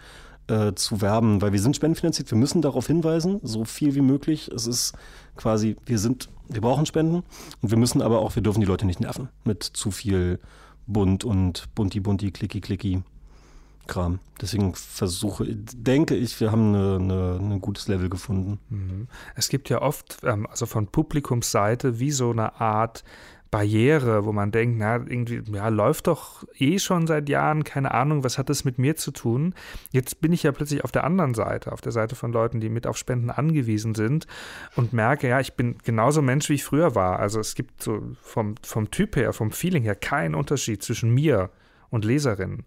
äh, 0.50 0.74
zu 0.74 1.00
werben, 1.00 1.40
weil 1.40 1.52
wir 1.52 1.60
sind 1.60 1.76
spendenfinanziert, 1.76 2.30
wir 2.30 2.38
müssen 2.38 2.60
darauf 2.60 2.86
hinweisen, 2.86 3.40
so 3.42 3.64
viel 3.64 3.94
wie 3.94 4.00
möglich. 4.00 4.48
Es 4.48 4.66
ist 4.66 4.94
quasi, 5.36 5.76
wir 5.86 5.98
sind, 5.98 6.28
wir 6.48 6.60
brauchen 6.60 6.86
Spenden 6.86 7.22
und 7.62 7.70
wir 7.70 7.78
müssen 7.78 8.02
aber 8.02 8.18
auch, 8.18 8.34
wir 8.34 8.42
dürfen 8.42 8.60
die 8.60 8.66
Leute 8.66 8.84
nicht 8.84 9.00
nerven 9.00 9.28
mit 9.44 9.62
zu 9.62 9.90
viel 9.90 10.40
bunt 10.86 11.24
und 11.24 11.68
bunti 11.74 12.00
bunti, 12.00 12.32
klicki 12.32 12.60
klicki. 12.60 13.02
Kram. 13.86 14.20
Deswegen 14.40 14.74
versuche, 14.74 15.46
denke 15.46 16.14
ich, 16.14 16.38
wir 16.38 16.52
haben 16.52 16.74
ein 17.10 17.60
gutes 17.60 17.88
Level 17.88 18.08
gefunden. 18.08 18.60
Mhm. 18.68 19.08
Es 19.34 19.48
gibt 19.48 19.68
ja 19.68 19.82
oft, 19.82 20.18
ähm, 20.22 20.46
also 20.46 20.66
von 20.66 20.86
Publikumsseite, 20.86 21.98
wie 21.98 22.12
so 22.12 22.30
eine 22.30 22.60
Art 22.60 23.02
Barriere, 23.50 24.24
wo 24.24 24.32
man 24.32 24.52
denkt, 24.52 24.78
na, 24.78 24.96
irgendwie, 24.96 25.42
ja, 25.52 25.68
läuft 25.68 26.06
doch 26.06 26.44
eh 26.56 26.78
schon 26.78 27.06
seit 27.08 27.28
Jahren, 27.28 27.64
keine 27.64 27.92
Ahnung, 27.92 28.22
was 28.22 28.38
hat 28.38 28.48
das 28.48 28.64
mit 28.64 28.78
mir 28.78 28.94
zu 28.94 29.10
tun? 29.10 29.54
Jetzt 29.90 30.20
bin 30.20 30.32
ich 30.32 30.44
ja 30.44 30.52
plötzlich 30.52 30.84
auf 30.84 30.92
der 30.92 31.02
anderen 31.04 31.34
Seite, 31.34 31.72
auf 31.72 31.80
der 31.80 31.90
Seite 31.90 32.14
von 32.14 32.32
Leuten, 32.32 32.60
die 32.60 32.68
mit 32.68 32.86
auf 32.86 32.96
Spenden 32.96 33.30
angewiesen 33.30 33.94
sind 33.94 34.28
und 34.76 34.92
merke, 34.92 35.28
ja, 35.28 35.40
ich 35.40 35.54
bin 35.54 35.78
genauso 35.84 36.22
Mensch, 36.22 36.48
wie 36.48 36.54
ich 36.54 36.64
früher 36.64 36.94
war. 36.94 37.18
Also 37.18 37.40
es 37.40 37.56
gibt 37.56 37.82
so 37.82 38.00
vom, 38.22 38.54
vom 38.62 38.90
Typ 38.90 39.16
her, 39.16 39.32
vom 39.32 39.50
Feeling 39.50 39.82
her 39.82 39.96
keinen 39.96 40.36
Unterschied 40.36 40.82
zwischen 40.82 41.10
mir 41.12 41.50
und 41.90 42.04
Leserinnen. 42.04 42.64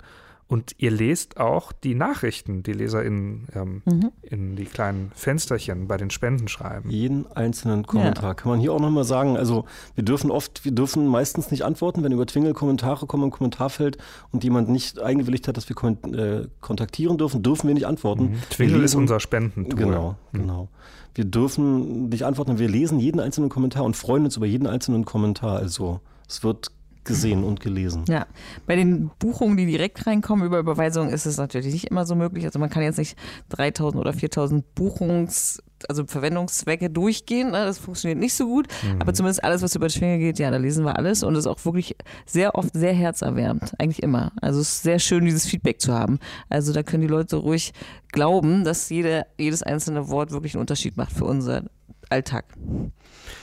Und 0.53 0.75
ihr 0.77 0.91
lest 0.91 1.39
auch 1.39 1.71
die 1.71 1.95
Nachrichten, 1.95 2.61
die 2.61 2.73
Leser 2.73 3.01
in, 3.01 3.47
ähm, 3.55 3.81
mhm. 3.85 4.11
in 4.21 4.55
die 4.55 4.65
kleinen 4.65 5.11
Fensterchen 5.15 5.87
bei 5.87 5.97
den 5.97 6.11
Spenden 6.11 6.47
schreiben. 6.47 6.91
Jeden 6.91 7.25
einzelnen 7.31 7.87
Kommentar. 7.87 8.29
Ja. 8.29 8.33
Kann 8.35 8.51
man 8.51 8.59
hier 8.59 8.71
auch 8.71 8.79
nochmal 8.79 9.03
sagen, 9.03 9.35
also 9.35 9.65
wir 9.95 10.05
dürfen 10.05 10.29
oft, 10.29 10.63
wir 10.63 10.71
dürfen 10.71 11.07
meistens 11.07 11.49
nicht 11.49 11.63
antworten, 11.63 12.03
wenn 12.03 12.11
über 12.11 12.27
Twingle 12.27 12.53
Kommentare 12.53 13.07
kommen 13.07 13.23
im 13.23 13.31
Kommentarfeld 13.31 13.97
und 14.31 14.43
jemand 14.43 14.69
nicht 14.69 14.99
eingewilligt 14.99 15.47
hat, 15.47 15.57
dass 15.57 15.67
wir 15.67 15.75
äh, 16.13 16.47
kontaktieren 16.61 17.17
dürfen, 17.17 17.41
dürfen 17.41 17.67
wir 17.67 17.73
nicht 17.73 17.87
antworten. 17.87 18.33
Mhm. 18.33 18.41
Twingle 18.51 18.83
ist 18.83 18.93
unser 18.93 19.19
Spendentool. 19.19 19.79
Genau, 19.79 20.17
mhm. 20.33 20.37
genau. 20.37 20.69
Wir 21.15 21.25
dürfen 21.25 22.09
nicht 22.09 22.25
antworten, 22.25 22.59
wir 22.59 22.69
lesen 22.69 22.99
jeden 22.99 23.19
einzelnen 23.19 23.49
Kommentar 23.49 23.85
und 23.85 23.95
freuen 23.97 24.25
uns 24.25 24.37
über 24.37 24.45
jeden 24.45 24.67
einzelnen 24.67 25.03
Kommentar. 25.03 25.57
Also 25.57 25.99
es 26.29 26.43
wird 26.43 26.71
gesehen 27.03 27.43
und 27.43 27.59
gelesen. 27.59 28.05
Ja, 28.07 28.25
bei 28.65 28.75
den 28.75 29.11
Buchungen, 29.19 29.57
die 29.57 29.65
direkt 29.65 30.05
reinkommen 30.07 30.45
über 30.45 30.59
Überweisung, 30.59 31.09
ist 31.09 31.25
es 31.25 31.37
natürlich 31.37 31.73
nicht 31.73 31.89
immer 31.89 32.05
so 32.05 32.15
möglich. 32.15 32.45
Also 32.45 32.59
man 32.59 32.69
kann 32.69 32.83
jetzt 32.83 32.97
nicht 32.97 33.17
3000 33.49 33.99
oder 33.99 34.13
4000 34.13 34.63
Buchungs- 34.75 35.59
also 35.89 36.05
Verwendungszwecke 36.05 36.89
durchgehen. 36.89 37.51
Ne? 37.51 37.65
Das 37.65 37.77
funktioniert 37.77 38.19
nicht 38.19 38.33
so 38.33 38.47
gut. 38.47 38.67
Mhm. 38.83 39.01
Aber 39.01 39.13
zumindest 39.13 39.43
alles, 39.43 39.61
was 39.61 39.75
über 39.75 39.87
die 39.87 39.97
Schwinge 39.97 40.19
geht, 40.19 40.39
ja, 40.39 40.51
da 40.51 40.57
lesen 40.57 40.85
wir 40.85 40.97
alles 40.97 41.23
und 41.23 41.35
ist 41.35 41.47
auch 41.47 41.63
wirklich 41.65 41.95
sehr 42.25 42.55
oft 42.55 42.73
sehr 42.73 42.93
herzerwärmend. 42.93 43.73
Eigentlich 43.79 44.01
immer. 44.01 44.31
Also 44.41 44.61
es 44.61 44.69
ist 44.69 44.83
sehr 44.83 44.99
schön, 44.99 45.25
dieses 45.25 45.45
Feedback 45.45 45.81
zu 45.81 45.93
haben. 45.93 46.19
Also 46.49 46.73
da 46.73 46.83
können 46.83 47.01
die 47.01 47.07
Leute 47.07 47.37
ruhig 47.37 47.73
glauben, 48.11 48.63
dass 48.63 48.89
jede, 48.89 49.25
jedes 49.37 49.63
einzelne 49.63 50.09
Wort 50.09 50.31
wirklich 50.31 50.53
einen 50.55 50.61
Unterschied 50.61 50.97
macht 50.97 51.11
für 51.11 51.25
unseren 51.25 51.69
Alltag. 52.09 52.45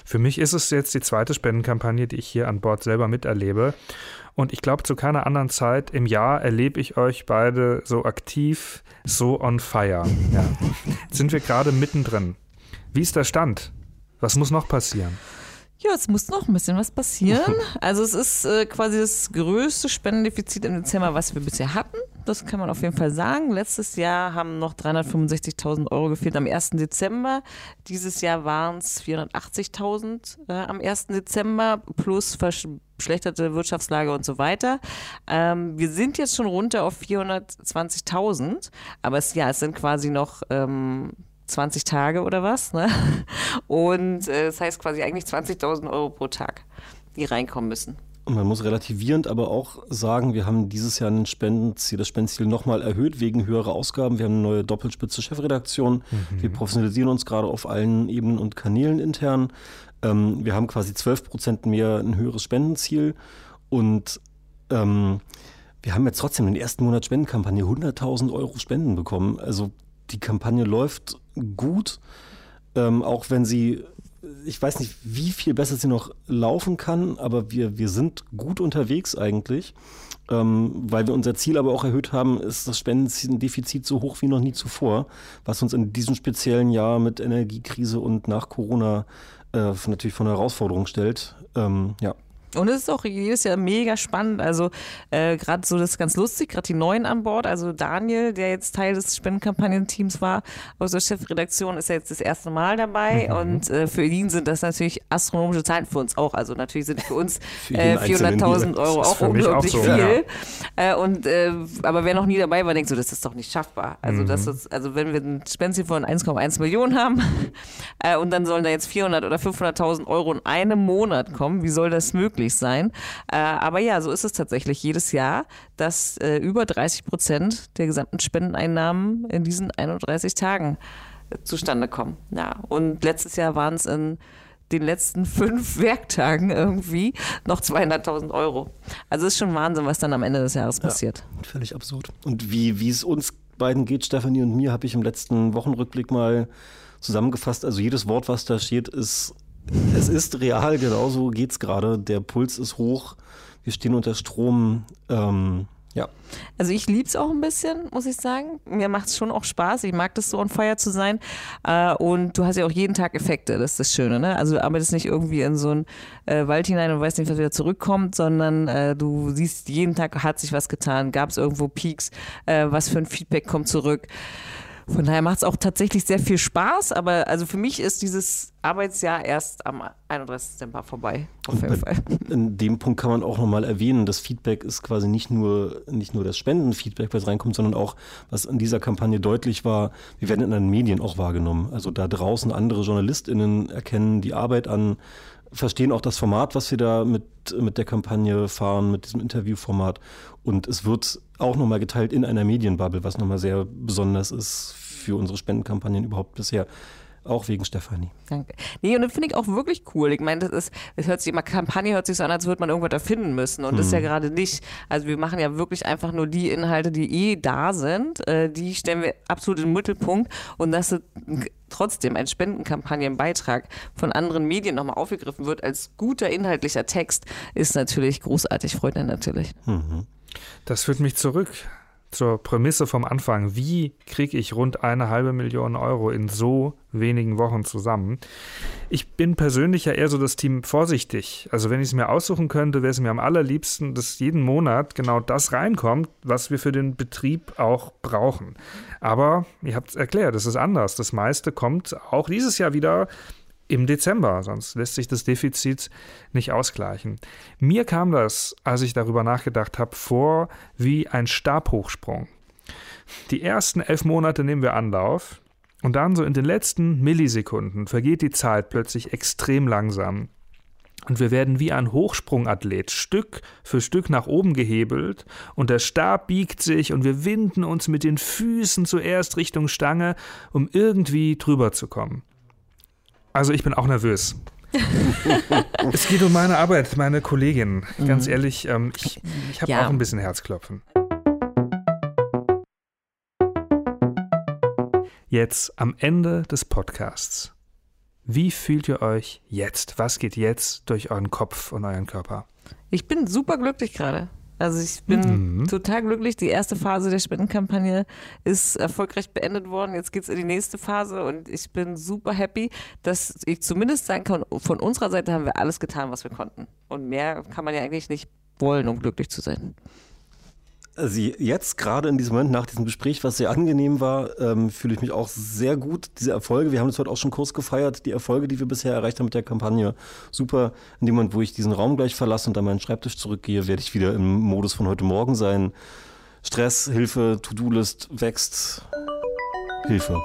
Für 0.04 0.18
mich 0.18 0.38
ist 0.38 0.52
es 0.52 0.70
jetzt 0.70 0.94
die 0.94 1.00
zweite 1.00 1.34
Spendenkampagne, 1.34 2.06
die 2.06 2.16
ich 2.16 2.26
hier 2.26 2.48
an 2.48 2.60
Bord 2.60 2.82
selber 2.82 3.08
miterlebe. 3.08 3.74
Und 4.34 4.52
ich 4.52 4.62
glaube, 4.62 4.82
zu 4.84 4.96
keiner 4.96 5.26
anderen 5.26 5.50
Zeit 5.50 5.90
im 5.90 6.06
Jahr 6.06 6.40
erlebe 6.40 6.80
ich 6.80 6.96
euch 6.96 7.26
beide 7.26 7.82
so 7.84 8.04
aktiv, 8.04 8.82
so 9.04 9.40
on 9.40 9.60
fire. 9.60 10.06
Ja. 10.32 10.44
Jetzt 11.02 11.16
sind 11.16 11.32
wir 11.32 11.40
gerade 11.40 11.72
mittendrin. 11.72 12.36
Wie 12.92 13.00
ist 13.02 13.16
der 13.16 13.24
Stand? 13.24 13.72
Was 14.20 14.36
muss 14.36 14.50
noch 14.50 14.68
passieren? 14.68 15.16
Ja, 15.78 15.92
es 15.94 16.08
muss 16.08 16.28
noch 16.28 16.46
ein 16.46 16.52
bisschen 16.52 16.76
was 16.76 16.90
passieren. 16.90 17.54
Also 17.80 18.02
es 18.02 18.12
ist 18.12 18.44
äh, 18.44 18.66
quasi 18.66 18.98
das 18.98 19.32
größte 19.32 19.88
Spendendefizit 19.88 20.64
im 20.66 20.74
Dezember, 20.74 21.14
was 21.14 21.34
wir 21.34 21.40
bisher 21.40 21.74
hatten. 21.74 21.96
Das 22.30 22.46
kann 22.46 22.60
man 22.60 22.70
auf 22.70 22.80
jeden 22.82 22.96
Fall 22.96 23.10
sagen. 23.10 23.50
Letztes 23.50 23.96
Jahr 23.96 24.34
haben 24.34 24.60
noch 24.60 24.74
365.000 24.74 25.90
Euro 25.90 26.10
gefehlt 26.10 26.36
am 26.36 26.46
1. 26.46 26.70
Dezember. 26.70 27.42
Dieses 27.88 28.20
Jahr 28.20 28.44
waren 28.44 28.78
es 28.78 29.02
480.000 29.02 30.38
äh, 30.48 30.52
am 30.52 30.80
1. 30.80 31.08
Dezember 31.08 31.82
plus 31.96 32.36
verschlechterte 32.36 33.52
Wirtschaftslage 33.54 34.14
und 34.14 34.24
so 34.24 34.38
weiter. 34.38 34.78
Ähm, 35.26 35.76
wir 35.76 35.90
sind 35.90 36.18
jetzt 36.18 36.36
schon 36.36 36.46
runter 36.46 36.84
auf 36.84 37.00
420.000, 37.00 38.70
aber 39.02 39.18
es, 39.18 39.34
ja, 39.34 39.50
es 39.50 39.58
sind 39.58 39.74
quasi 39.74 40.08
noch 40.08 40.42
ähm, 40.50 41.10
20 41.48 41.82
Tage 41.82 42.22
oder 42.22 42.44
was. 42.44 42.72
Ne? 42.72 42.86
Und 43.66 44.28
äh, 44.28 44.44
das 44.44 44.60
heißt 44.60 44.78
quasi 44.78 45.02
eigentlich 45.02 45.24
20.000 45.24 45.90
Euro 45.90 46.10
pro 46.10 46.28
Tag, 46.28 46.64
die 47.16 47.24
reinkommen 47.24 47.68
müssen. 47.68 47.96
Man 48.28 48.46
muss 48.46 48.64
relativierend 48.64 49.26
aber 49.26 49.50
auch 49.50 49.82
sagen, 49.88 50.34
wir 50.34 50.46
haben 50.46 50.68
dieses 50.68 50.98
Jahr 50.98 51.10
ein 51.10 51.26
Spendenziel, 51.26 51.98
das 51.98 52.08
Spendenziel 52.08 52.46
nochmal 52.46 52.82
erhöht 52.82 53.18
wegen 53.18 53.46
höherer 53.46 53.72
Ausgaben. 53.72 54.18
Wir 54.18 54.26
haben 54.26 54.34
eine 54.34 54.42
neue 54.42 54.64
Doppelspitze 54.64 55.22
Chefredaktion. 55.22 56.04
Mhm. 56.10 56.42
Wir 56.42 56.52
professionalisieren 56.52 57.08
uns 57.08 57.24
gerade 57.24 57.48
auf 57.48 57.68
allen 57.68 58.08
Ebenen 58.08 58.38
und 58.38 58.56
Kanälen 58.56 59.00
intern. 59.00 59.52
Ähm, 60.02 60.44
wir 60.44 60.54
haben 60.54 60.66
quasi 60.66 60.94
12 60.94 61.24
Prozent 61.24 61.66
mehr 61.66 61.98
ein 61.98 62.16
höheres 62.16 62.42
Spendenziel. 62.42 63.14
Und 63.68 64.20
ähm, 64.70 65.20
wir 65.82 65.94
haben 65.94 66.06
jetzt 66.06 66.18
trotzdem 66.18 66.46
in 66.46 66.54
den 66.54 66.62
ersten 66.62 66.84
Monat 66.84 67.04
Spendenkampagne 67.04 67.64
100.000 67.64 68.32
Euro 68.32 68.58
Spenden 68.58 68.96
bekommen. 68.96 69.40
Also 69.40 69.70
die 70.10 70.20
Kampagne 70.20 70.64
läuft 70.64 71.18
gut, 71.56 72.00
ähm, 72.74 73.02
auch 73.02 73.30
wenn 73.30 73.44
sie, 73.44 73.84
ich 74.44 74.60
weiß 74.60 74.80
nicht, 74.80 74.94
wie 75.02 75.30
viel 75.30 75.54
besser 75.54 75.76
sie 75.76 75.88
noch 75.88 76.10
laufen 76.26 76.76
kann, 76.76 77.18
aber 77.18 77.50
wir, 77.50 77.78
wir 77.78 77.88
sind 77.88 78.24
gut 78.36 78.60
unterwegs 78.60 79.16
eigentlich. 79.16 79.74
Ähm, 80.30 80.70
weil 80.88 81.06
wir 81.08 81.14
unser 81.14 81.34
Ziel 81.34 81.58
aber 81.58 81.72
auch 81.72 81.82
erhöht 81.82 82.12
haben, 82.12 82.40
ist 82.40 82.68
das 82.68 82.78
Spendendefizit 82.78 83.84
so 83.84 84.00
hoch 84.00 84.22
wie 84.22 84.28
noch 84.28 84.38
nie 84.38 84.52
zuvor, 84.52 85.06
was 85.44 85.60
uns 85.60 85.72
in 85.72 85.92
diesem 85.92 86.14
speziellen 86.14 86.70
Jahr 86.70 87.00
mit 87.00 87.18
Energiekrise 87.18 87.98
und 87.98 88.28
nach 88.28 88.48
Corona 88.48 89.06
äh, 89.52 89.72
natürlich 89.88 90.14
von 90.14 90.28
Herausforderungen 90.28 90.86
stellt. 90.86 91.34
Ähm, 91.56 91.94
ja. 92.00 92.14
Und 92.56 92.68
es 92.68 92.82
ist 92.82 92.90
auch 92.90 93.04
jedes 93.04 93.44
Jahr 93.44 93.56
mega 93.56 93.96
spannend. 93.96 94.40
Also 94.40 94.70
äh, 95.10 95.36
gerade 95.36 95.66
so 95.66 95.78
das 95.78 95.90
ist 95.90 95.98
ganz 95.98 96.16
lustig, 96.16 96.50
gerade 96.50 96.66
die 96.66 96.74
Neuen 96.74 97.06
an 97.06 97.22
Bord. 97.22 97.46
Also 97.46 97.72
Daniel, 97.72 98.32
der 98.32 98.50
jetzt 98.50 98.74
Teil 98.74 98.94
des 98.94 99.16
Spendenkampagnenteams 99.16 100.20
war, 100.20 100.42
aus 100.78 100.92
der 100.92 101.00
Chefredaktion, 101.00 101.76
ist 101.76 101.88
ja 101.88 101.94
jetzt 101.96 102.10
das 102.10 102.20
erste 102.20 102.50
Mal 102.50 102.76
dabei. 102.76 103.28
Mhm. 103.28 103.36
Und 103.36 103.70
äh, 103.70 103.86
für 103.86 104.04
ihn 104.04 104.30
sind 104.30 104.48
das 104.48 104.62
natürlich 104.62 105.00
astronomische 105.08 105.62
Zahlen 105.62 105.86
für 105.86 105.98
uns 105.98 106.16
auch. 106.16 106.34
Also 106.34 106.54
natürlich 106.54 106.86
sind 106.86 107.02
für 107.02 107.14
uns 107.14 107.38
äh, 107.70 107.96
400.000 107.96 108.76
Euro 108.76 109.02
auch 109.02 109.20
unglaublich 109.20 109.74
auch 109.74 109.84
so, 109.84 109.92
viel. 109.94 110.24
Ja. 110.76 110.92
Äh, 110.92 110.94
und 110.96 111.26
äh, 111.26 111.52
aber 111.82 112.04
wer 112.04 112.14
noch 112.14 112.26
nie 112.26 112.38
dabei 112.38 112.64
war, 112.66 112.74
denkt 112.74 112.88
so, 112.88 112.96
das 112.96 113.12
ist 113.12 113.24
doch 113.24 113.34
nicht 113.34 113.50
schaffbar. 113.50 113.98
Also 114.02 114.22
mhm. 114.22 114.26
das 114.26 114.46
ist, 114.46 114.72
also 114.72 114.94
wenn 114.94 115.12
wir 115.12 115.20
ein 115.20 115.42
Spendenziel 115.48 115.84
von 115.84 116.04
1,1 116.04 116.60
Millionen 116.60 116.96
haben 116.96 117.22
äh, 118.02 118.16
und 118.16 118.30
dann 118.30 118.46
sollen 118.46 118.64
da 118.64 118.70
jetzt 118.70 118.86
400 118.86 119.24
oder 119.24 119.36
500.000 119.36 120.06
Euro 120.06 120.32
in 120.32 120.40
einem 120.44 120.84
Monat 120.84 121.32
kommen, 121.32 121.62
wie 121.62 121.68
soll 121.68 121.90
das 121.90 122.12
möglich 122.12 122.39
möglich 122.40 122.54
sein. 122.54 122.92
Äh, 123.30 123.36
aber 123.36 123.78
ja, 123.80 124.00
so 124.00 124.10
ist 124.10 124.24
es 124.24 124.32
tatsächlich 124.32 124.82
jedes 124.82 125.12
Jahr, 125.12 125.46
dass 125.76 126.16
äh, 126.18 126.36
über 126.36 126.66
30 126.66 127.04
Prozent 127.04 127.78
der 127.78 127.86
gesamten 127.86 128.18
Spendeneinnahmen 128.18 129.26
in 129.30 129.44
diesen 129.44 129.70
31 129.70 130.34
Tagen 130.34 130.78
äh, 131.30 131.36
zustande 131.44 131.88
kommen. 131.88 132.16
Ja, 132.30 132.56
und 132.68 133.04
letztes 133.04 133.36
Jahr 133.36 133.54
waren 133.54 133.74
es 133.74 133.86
in 133.86 134.18
den 134.72 134.82
letzten 134.82 135.26
fünf 135.26 135.78
Werktagen 135.78 136.50
irgendwie 136.50 137.14
noch 137.46 137.60
200.000 137.60 138.30
Euro. 138.30 138.70
Also 139.08 139.26
ist 139.26 139.38
schon 139.38 139.54
Wahnsinn, 139.54 139.86
was 139.86 139.98
dann 139.98 140.12
am 140.12 140.22
Ende 140.22 140.40
des 140.40 140.54
Jahres 140.54 140.80
passiert. 140.80 141.24
Ja, 141.36 141.42
völlig 141.48 141.74
absurd. 141.74 142.10
Und 142.24 142.50
wie, 142.50 142.80
wie 142.80 142.88
es 142.88 143.04
uns 143.04 143.34
beiden 143.58 143.84
geht, 143.84 144.06
Stefanie 144.06 144.42
und 144.42 144.56
mir, 144.56 144.72
habe 144.72 144.86
ich 144.86 144.94
im 144.94 145.02
letzten 145.02 145.52
Wochenrückblick 145.52 146.10
mal 146.10 146.48
zusammengefasst. 147.00 147.64
Also 147.64 147.80
jedes 147.80 148.08
Wort, 148.08 148.28
was 148.28 148.44
da 148.46 148.58
steht, 148.58 148.88
ist 148.88 149.34
es 149.96 150.08
ist 150.08 150.40
real, 150.40 150.78
genauso 150.78 151.28
geht 151.28 151.52
es 151.52 151.58
gerade. 151.58 151.98
Der 151.98 152.20
Puls 152.20 152.58
ist 152.58 152.78
hoch, 152.78 153.16
wir 153.64 153.72
stehen 153.72 153.94
unter 153.94 154.14
Strom. 154.14 154.84
Ähm, 155.08 155.66
ja. 155.94 156.08
Also 156.56 156.72
ich 156.72 156.86
liebe 156.86 157.08
es 157.08 157.16
auch 157.16 157.30
ein 157.30 157.40
bisschen, 157.40 157.88
muss 157.90 158.06
ich 158.06 158.16
sagen. 158.16 158.60
Mir 158.64 158.88
macht 158.88 159.08
es 159.08 159.16
schon 159.16 159.32
auch 159.32 159.42
Spaß. 159.42 159.82
Ich 159.84 159.92
mag 159.92 160.14
das 160.14 160.30
so 160.30 160.38
on 160.38 160.48
fire 160.48 160.76
zu 160.76 160.90
sein. 160.90 161.18
Äh, 161.64 161.94
und 161.94 162.38
du 162.38 162.44
hast 162.44 162.56
ja 162.56 162.64
auch 162.64 162.70
jeden 162.70 162.94
Tag 162.94 163.14
Effekte, 163.14 163.58
das 163.58 163.72
ist 163.72 163.80
das 163.80 163.92
Schöne. 163.92 164.20
Ne? 164.20 164.36
Also 164.36 164.54
du 164.54 164.62
arbeitest 164.62 164.92
nicht 164.92 165.06
irgendwie 165.06 165.42
in 165.42 165.56
so 165.56 165.70
einen 165.70 165.86
äh, 166.26 166.46
Wald 166.46 166.68
hinein 166.68 166.92
und 166.92 167.00
weißt 167.00 167.18
nicht, 167.18 167.30
was 167.30 167.38
wieder 167.38 167.50
zurückkommt, 167.50 168.14
sondern 168.14 168.68
äh, 168.68 168.94
du 168.94 169.30
siehst, 169.30 169.68
jeden 169.68 169.96
Tag 169.96 170.22
hat 170.22 170.38
sich 170.38 170.52
was 170.52 170.68
getan. 170.68 171.10
Gab 171.10 171.30
es 171.30 171.36
irgendwo 171.36 171.66
Peaks? 171.68 172.10
Was 172.46 172.88
für 172.88 172.98
ein 172.98 173.06
Feedback 173.06 173.46
kommt 173.46 173.68
zurück? 173.68 174.06
Von 174.92 175.04
daher 175.04 175.22
macht 175.22 175.38
es 175.38 175.44
auch 175.44 175.56
tatsächlich 175.56 176.04
sehr 176.04 176.18
viel 176.18 176.36
Spaß, 176.36 176.92
aber 176.92 177.28
also 177.28 177.46
für 177.46 177.56
mich 177.56 177.78
ist 177.78 178.02
dieses 178.02 178.52
Arbeitsjahr 178.62 179.24
erst 179.24 179.64
am 179.64 179.82
31. 180.08 180.52
Dezember 180.52 180.82
vorbei. 180.82 181.28
Auf 181.46 181.62
jeden 181.62 181.76
Fall. 181.76 181.96
In 182.28 182.56
dem 182.56 182.78
Punkt 182.78 183.00
kann 183.00 183.10
man 183.10 183.22
auch 183.22 183.38
nochmal 183.38 183.64
erwähnen, 183.64 184.04
das 184.04 184.18
Feedback 184.18 184.64
ist 184.64 184.82
quasi 184.82 185.08
nicht 185.08 185.30
nur, 185.30 185.82
nicht 185.88 186.14
nur 186.14 186.24
das 186.24 186.36
Spendenfeedback, 186.36 187.14
was 187.14 187.26
reinkommt, 187.26 187.54
sondern 187.54 187.74
auch, 187.74 187.94
was 188.30 188.44
in 188.44 188.58
dieser 188.58 188.80
Kampagne 188.80 189.20
deutlich 189.20 189.64
war, 189.64 189.92
wir 190.18 190.28
werden 190.28 190.42
in 190.42 190.50
den 190.50 190.68
Medien 190.68 191.00
auch 191.00 191.18
wahrgenommen. 191.18 191.72
Also 191.72 191.90
da 191.90 192.08
draußen 192.08 192.52
andere 192.52 192.82
JournalistInnen 192.82 193.70
erkennen 193.70 194.20
die 194.20 194.34
Arbeit 194.34 194.66
an, 194.68 194.96
verstehen 195.52 195.92
auch 195.92 196.00
das 196.00 196.18
Format, 196.18 196.54
was 196.54 196.70
wir 196.70 196.78
da 196.78 197.04
mit, 197.04 197.24
mit 197.58 197.78
der 197.78 197.84
Kampagne 197.84 198.48
fahren, 198.48 198.90
mit 198.90 199.06
diesem 199.06 199.20
Interviewformat. 199.20 200.00
Und 200.44 200.66
es 200.66 200.84
wird 200.84 201.20
auch 201.38 201.56
nochmal 201.56 201.80
geteilt 201.80 202.12
in 202.12 202.24
einer 202.24 202.44
Medienbubble, 202.44 203.04
was 203.04 203.18
nochmal 203.18 203.38
sehr 203.38 203.64
besonders 203.64 204.30
ist 204.30 204.74
für 205.00 205.16
unsere 205.16 205.38
Spendenkampagnen 205.38 206.04
überhaupt 206.04 206.34
bisher. 206.34 206.66
Auch 207.22 207.48
wegen 207.48 207.66
Stefanie. 207.66 208.10
Danke. 208.30 208.54
Nee, 208.80 208.96
und 208.96 209.02
das 209.02 209.12
finde 209.12 209.28
ich 209.28 209.34
auch 209.34 209.46
wirklich 209.46 209.82
cool. 209.94 210.10
Ich 210.10 210.20
meine, 210.20 210.40
das 210.40 210.50
ist, 210.50 210.72
es 210.96 211.06
hört 211.06 211.20
sich 211.20 211.30
immer, 211.30 211.42
Kampagne 211.42 211.92
hört 211.92 212.06
sich 212.06 212.16
so 212.16 212.24
an, 212.24 212.30
als 212.30 212.46
würde 212.46 212.60
man 212.60 212.70
irgendwas 212.70 212.92
erfinden 212.92 213.34
müssen. 213.34 213.64
Und 213.66 213.72
hm. 213.72 213.76
das 213.76 213.86
ist 213.86 213.92
ja 213.92 213.98
hm. 213.98 214.04
gerade 214.06 214.30
nicht. 214.30 214.64
Also 214.88 215.06
wir 215.06 215.18
machen 215.18 215.38
ja 215.38 215.58
wirklich 215.58 215.84
einfach 215.84 216.12
nur 216.12 216.26
die 216.26 216.48
Inhalte, 216.48 216.90
die 216.90 217.12
eh 217.12 217.36
da 217.36 217.74
sind. 217.74 218.26
Äh, 218.26 218.50
die 218.50 218.74
stellen 218.74 219.02
wir 219.02 219.14
absolut 219.28 219.58
in 219.58 219.66
den 219.66 219.74
Mittelpunkt. 219.74 220.32
Und 220.56 220.72
dass 220.72 220.98
trotzdem 221.68 222.16
ein 222.16 222.26
Spendenkampagnenbeitrag 222.26 223.68
von 223.94 224.12
anderen 224.12 224.46
Medien 224.46 224.74
nochmal 224.74 224.96
aufgegriffen 224.96 225.44
wird 225.44 225.62
als 225.62 225.90
guter 225.98 226.30
inhaltlicher 226.30 226.86
Text, 226.86 227.26
ist 227.54 227.74
natürlich 227.74 228.22
großartig, 228.22 228.76
freut 228.76 228.96
einen 228.96 229.08
natürlich. 229.08 229.52
Mhm. 229.66 230.06
Das 230.64 230.84
führt 230.84 231.00
mich 231.00 231.16
zurück 231.16 231.50
zur 232.10 232.42
Prämisse 232.42 232.86
vom 232.86 233.04
Anfang. 233.04 233.54
Wie 233.54 233.92
kriege 234.06 234.36
ich 234.36 234.54
rund 234.54 234.82
eine 234.82 235.08
halbe 235.08 235.32
Million 235.32 235.76
Euro 235.76 236.10
in 236.10 236.28
so 236.28 236.74
wenigen 236.92 237.38
Wochen 237.38 237.64
zusammen? 237.64 238.18
Ich 238.88 239.12
bin 239.12 239.36
persönlich 239.36 239.84
ja 239.84 239.92
eher 239.92 240.08
so 240.08 240.18
das 240.18 240.36
Team 240.36 240.62
vorsichtig. 240.62 241.48
Also 241.52 241.70
wenn 241.70 241.80
ich 241.80 241.88
es 241.88 241.94
mir 241.94 242.08
aussuchen 242.08 242.48
könnte, 242.48 242.82
wäre 242.82 242.90
es 242.90 243.00
mir 243.00 243.10
am 243.10 243.20
allerliebsten, 243.20 243.94
dass 243.94 244.18
jeden 244.18 244.42
Monat 244.42 244.94
genau 244.94 245.20
das 245.20 245.52
reinkommt, 245.52 246.08
was 246.24 246.50
wir 246.50 246.58
für 246.58 246.72
den 246.72 246.96
Betrieb 246.96 247.58
auch 247.58 247.92
brauchen. 248.02 248.56
Aber 249.00 249.46
ihr 249.62 249.76
habt 249.76 249.90
es 249.90 249.96
erklärt, 249.96 250.34
es 250.34 250.46
ist 250.46 250.56
anders. 250.56 250.96
Das 250.96 251.12
meiste 251.12 251.52
kommt 251.52 251.96
auch 252.10 252.28
dieses 252.28 252.58
Jahr 252.58 252.72
wieder 252.72 253.06
im 253.70 253.86
Dezember, 253.86 254.42
sonst 254.42 254.74
lässt 254.74 254.94
sich 254.94 255.08
das 255.08 255.24
Defizit 255.24 255.90
nicht 256.32 256.52
ausgleichen. 256.52 257.16
Mir 257.58 257.84
kam 257.84 258.10
das, 258.10 258.56
als 258.64 258.82
ich 258.82 258.92
darüber 258.92 259.22
nachgedacht 259.22 259.78
habe, 259.78 259.94
vor 259.94 260.48
wie 260.76 261.08
ein 261.08 261.26
Stabhochsprung. 261.26 262.28
Die 263.30 263.42
ersten 263.42 263.80
elf 263.80 264.04
Monate 264.04 264.44
nehmen 264.44 264.62
wir 264.62 264.74
Anlauf 264.74 265.40
und 265.82 265.94
dann 265.96 266.16
so 266.16 266.24
in 266.24 266.34
den 266.34 266.44
letzten 266.44 267.00
Millisekunden 267.00 267.86
vergeht 267.86 268.22
die 268.22 268.30
Zeit 268.30 268.70
plötzlich 268.70 269.12
extrem 269.12 269.66
langsam. 269.66 270.28
Und 271.08 271.18
wir 271.18 271.30
werden 271.30 271.58
wie 271.58 271.72
ein 271.72 271.92
Hochsprungathlet 271.92 272.90
Stück 272.90 273.40
für 273.64 273.80
Stück 273.80 274.10
nach 274.10 274.26
oben 274.26 274.52
gehebelt 274.52 275.24
und 275.54 275.70
der 275.70 275.78
Stab 275.78 276.26
biegt 276.26 276.60
sich 276.62 276.92
und 276.92 277.04
wir 277.04 277.24
winden 277.24 277.64
uns 277.64 277.88
mit 277.88 278.04
den 278.04 278.18
Füßen 278.18 278.84
zuerst 278.84 279.38
Richtung 279.38 279.68
Stange, 279.68 280.14
um 280.52 280.68
irgendwie 280.72 281.36
drüber 281.36 281.72
zu 281.72 281.88
kommen. 281.88 282.22
Also 283.32 283.52
ich 283.52 283.62
bin 283.62 283.74
auch 283.74 283.86
nervös. 283.86 284.34
es 285.92 286.08
geht 286.08 286.22
um 286.22 286.32
meine 286.32 286.58
Arbeit, 286.58 286.96
meine 286.96 287.20
Kollegin. 287.20 287.84
Ganz 288.06 288.26
mhm. 288.26 288.32
ehrlich, 288.32 288.66
ähm, 288.68 288.92
ich, 288.96 289.20
ich 289.50 289.62
habe 289.62 289.70
ja. 289.70 289.86
auch 289.86 289.90
ein 289.90 289.98
bisschen 289.98 290.18
Herzklopfen. 290.18 290.82
Jetzt 295.28 295.78
am 295.78 295.94
Ende 295.98 296.42
des 296.42 296.64
Podcasts. 296.64 297.52
Wie 298.24 298.50
fühlt 298.50 298.88
ihr 298.88 299.00
euch 299.00 299.42
jetzt? 299.48 299.98
Was 299.98 300.18
geht 300.18 300.36
jetzt 300.36 300.90
durch 300.90 301.10
euren 301.10 301.30
Kopf 301.30 301.70
und 301.72 301.84
euren 301.84 302.06
Körper? 302.06 302.46
Ich 302.90 303.06
bin 303.06 303.28
super 303.28 303.58
glücklich 303.58 303.92
gerade. 303.92 304.28
Also 304.60 304.78
ich 304.78 305.02
bin 305.04 305.20
mhm. 305.60 305.66
total 305.68 306.02
glücklich. 306.02 306.36
Die 306.36 306.48
erste 306.48 306.76
Phase 306.76 307.08
der 307.08 307.18
Spendenkampagne 307.18 308.04
ist 308.44 308.76
erfolgreich 308.76 309.30
beendet 309.30 309.68
worden. 309.68 309.94
Jetzt 309.94 310.12
geht 310.12 310.24
es 310.24 310.28
in 310.28 310.36
die 310.36 310.44
nächste 310.44 310.76
Phase 310.76 311.24
und 311.24 311.48
ich 311.48 311.70
bin 311.70 311.96
super 311.96 312.32
happy, 312.32 312.68
dass 313.02 313.40
ich 313.46 313.62
zumindest 313.62 314.04
sagen 314.04 314.24
kann, 314.24 314.44
von 314.58 314.78
unserer 314.78 315.10
Seite 315.10 315.32
haben 315.32 315.46
wir 315.46 315.56
alles 315.56 315.80
getan, 315.80 316.10
was 316.10 316.24
wir 316.24 316.30
konnten. 316.30 316.66
Und 316.88 317.08
mehr 317.08 317.42
kann 317.42 317.64
man 317.64 317.74
ja 317.74 317.80
eigentlich 317.80 318.10
nicht 318.10 318.28
wollen, 318.58 318.86
um 318.88 318.98
glücklich 318.98 319.30
zu 319.30 319.40
sein. 319.40 319.74
Also 321.00 321.18
jetzt 321.18 321.78
gerade 321.78 322.10
in 322.10 322.18
diesem 322.18 322.34
Moment 322.34 322.50
nach 322.50 322.66
diesem 322.66 322.84
Gespräch, 322.84 323.24
was 323.24 323.38
sehr 323.38 323.50
angenehm 323.50 324.00
war, 324.00 324.38
ähm, 324.38 324.68
fühle 324.68 324.92
ich 324.92 325.00
mich 325.00 325.12
auch 325.12 325.28
sehr 325.28 325.78
gut. 325.78 326.10
Diese 326.18 326.32
Erfolge, 326.32 326.72
wir 326.72 326.80
haben 326.80 326.88
das 326.88 326.98
heute 326.98 327.08
auch 327.08 327.16
schon 327.16 327.30
kurz 327.30 327.54
gefeiert, 327.54 328.04
die 328.04 328.10
Erfolge, 328.10 328.48
die 328.48 328.58
wir 328.58 328.68
bisher 328.68 328.92
erreicht 328.92 329.18
haben 329.18 329.26
mit 329.26 329.34
der 329.34 329.42
Kampagne, 329.42 329.94
super. 330.30 330.72
In 331.00 331.06
dem 331.06 331.14
Moment, 331.14 331.32
wo 331.32 331.40
ich 331.40 331.54
diesen 331.54 331.72
Raum 331.72 331.96
gleich 331.96 332.14
verlasse 332.14 332.50
und 332.50 332.58
an 332.58 332.66
meinen 332.66 332.80
Schreibtisch 332.80 333.16
zurückgehe, 333.16 333.66
werde 333.66 333.80
ich 333.80 333.94
wieder 333.94 334.12
im 334.12 334.40
Modus 334.40 334.74
von 334.74 334.86
heute 334.88 335.04
Morgen 335.04 335.34
sein. 335.34 335.72
Stress, 336.42 336.90
Hilfe, 336.92 337.38
To-Do-List 337.40 338.08
wächst. 338.10 338.82
Hilfe. 339.86 340.18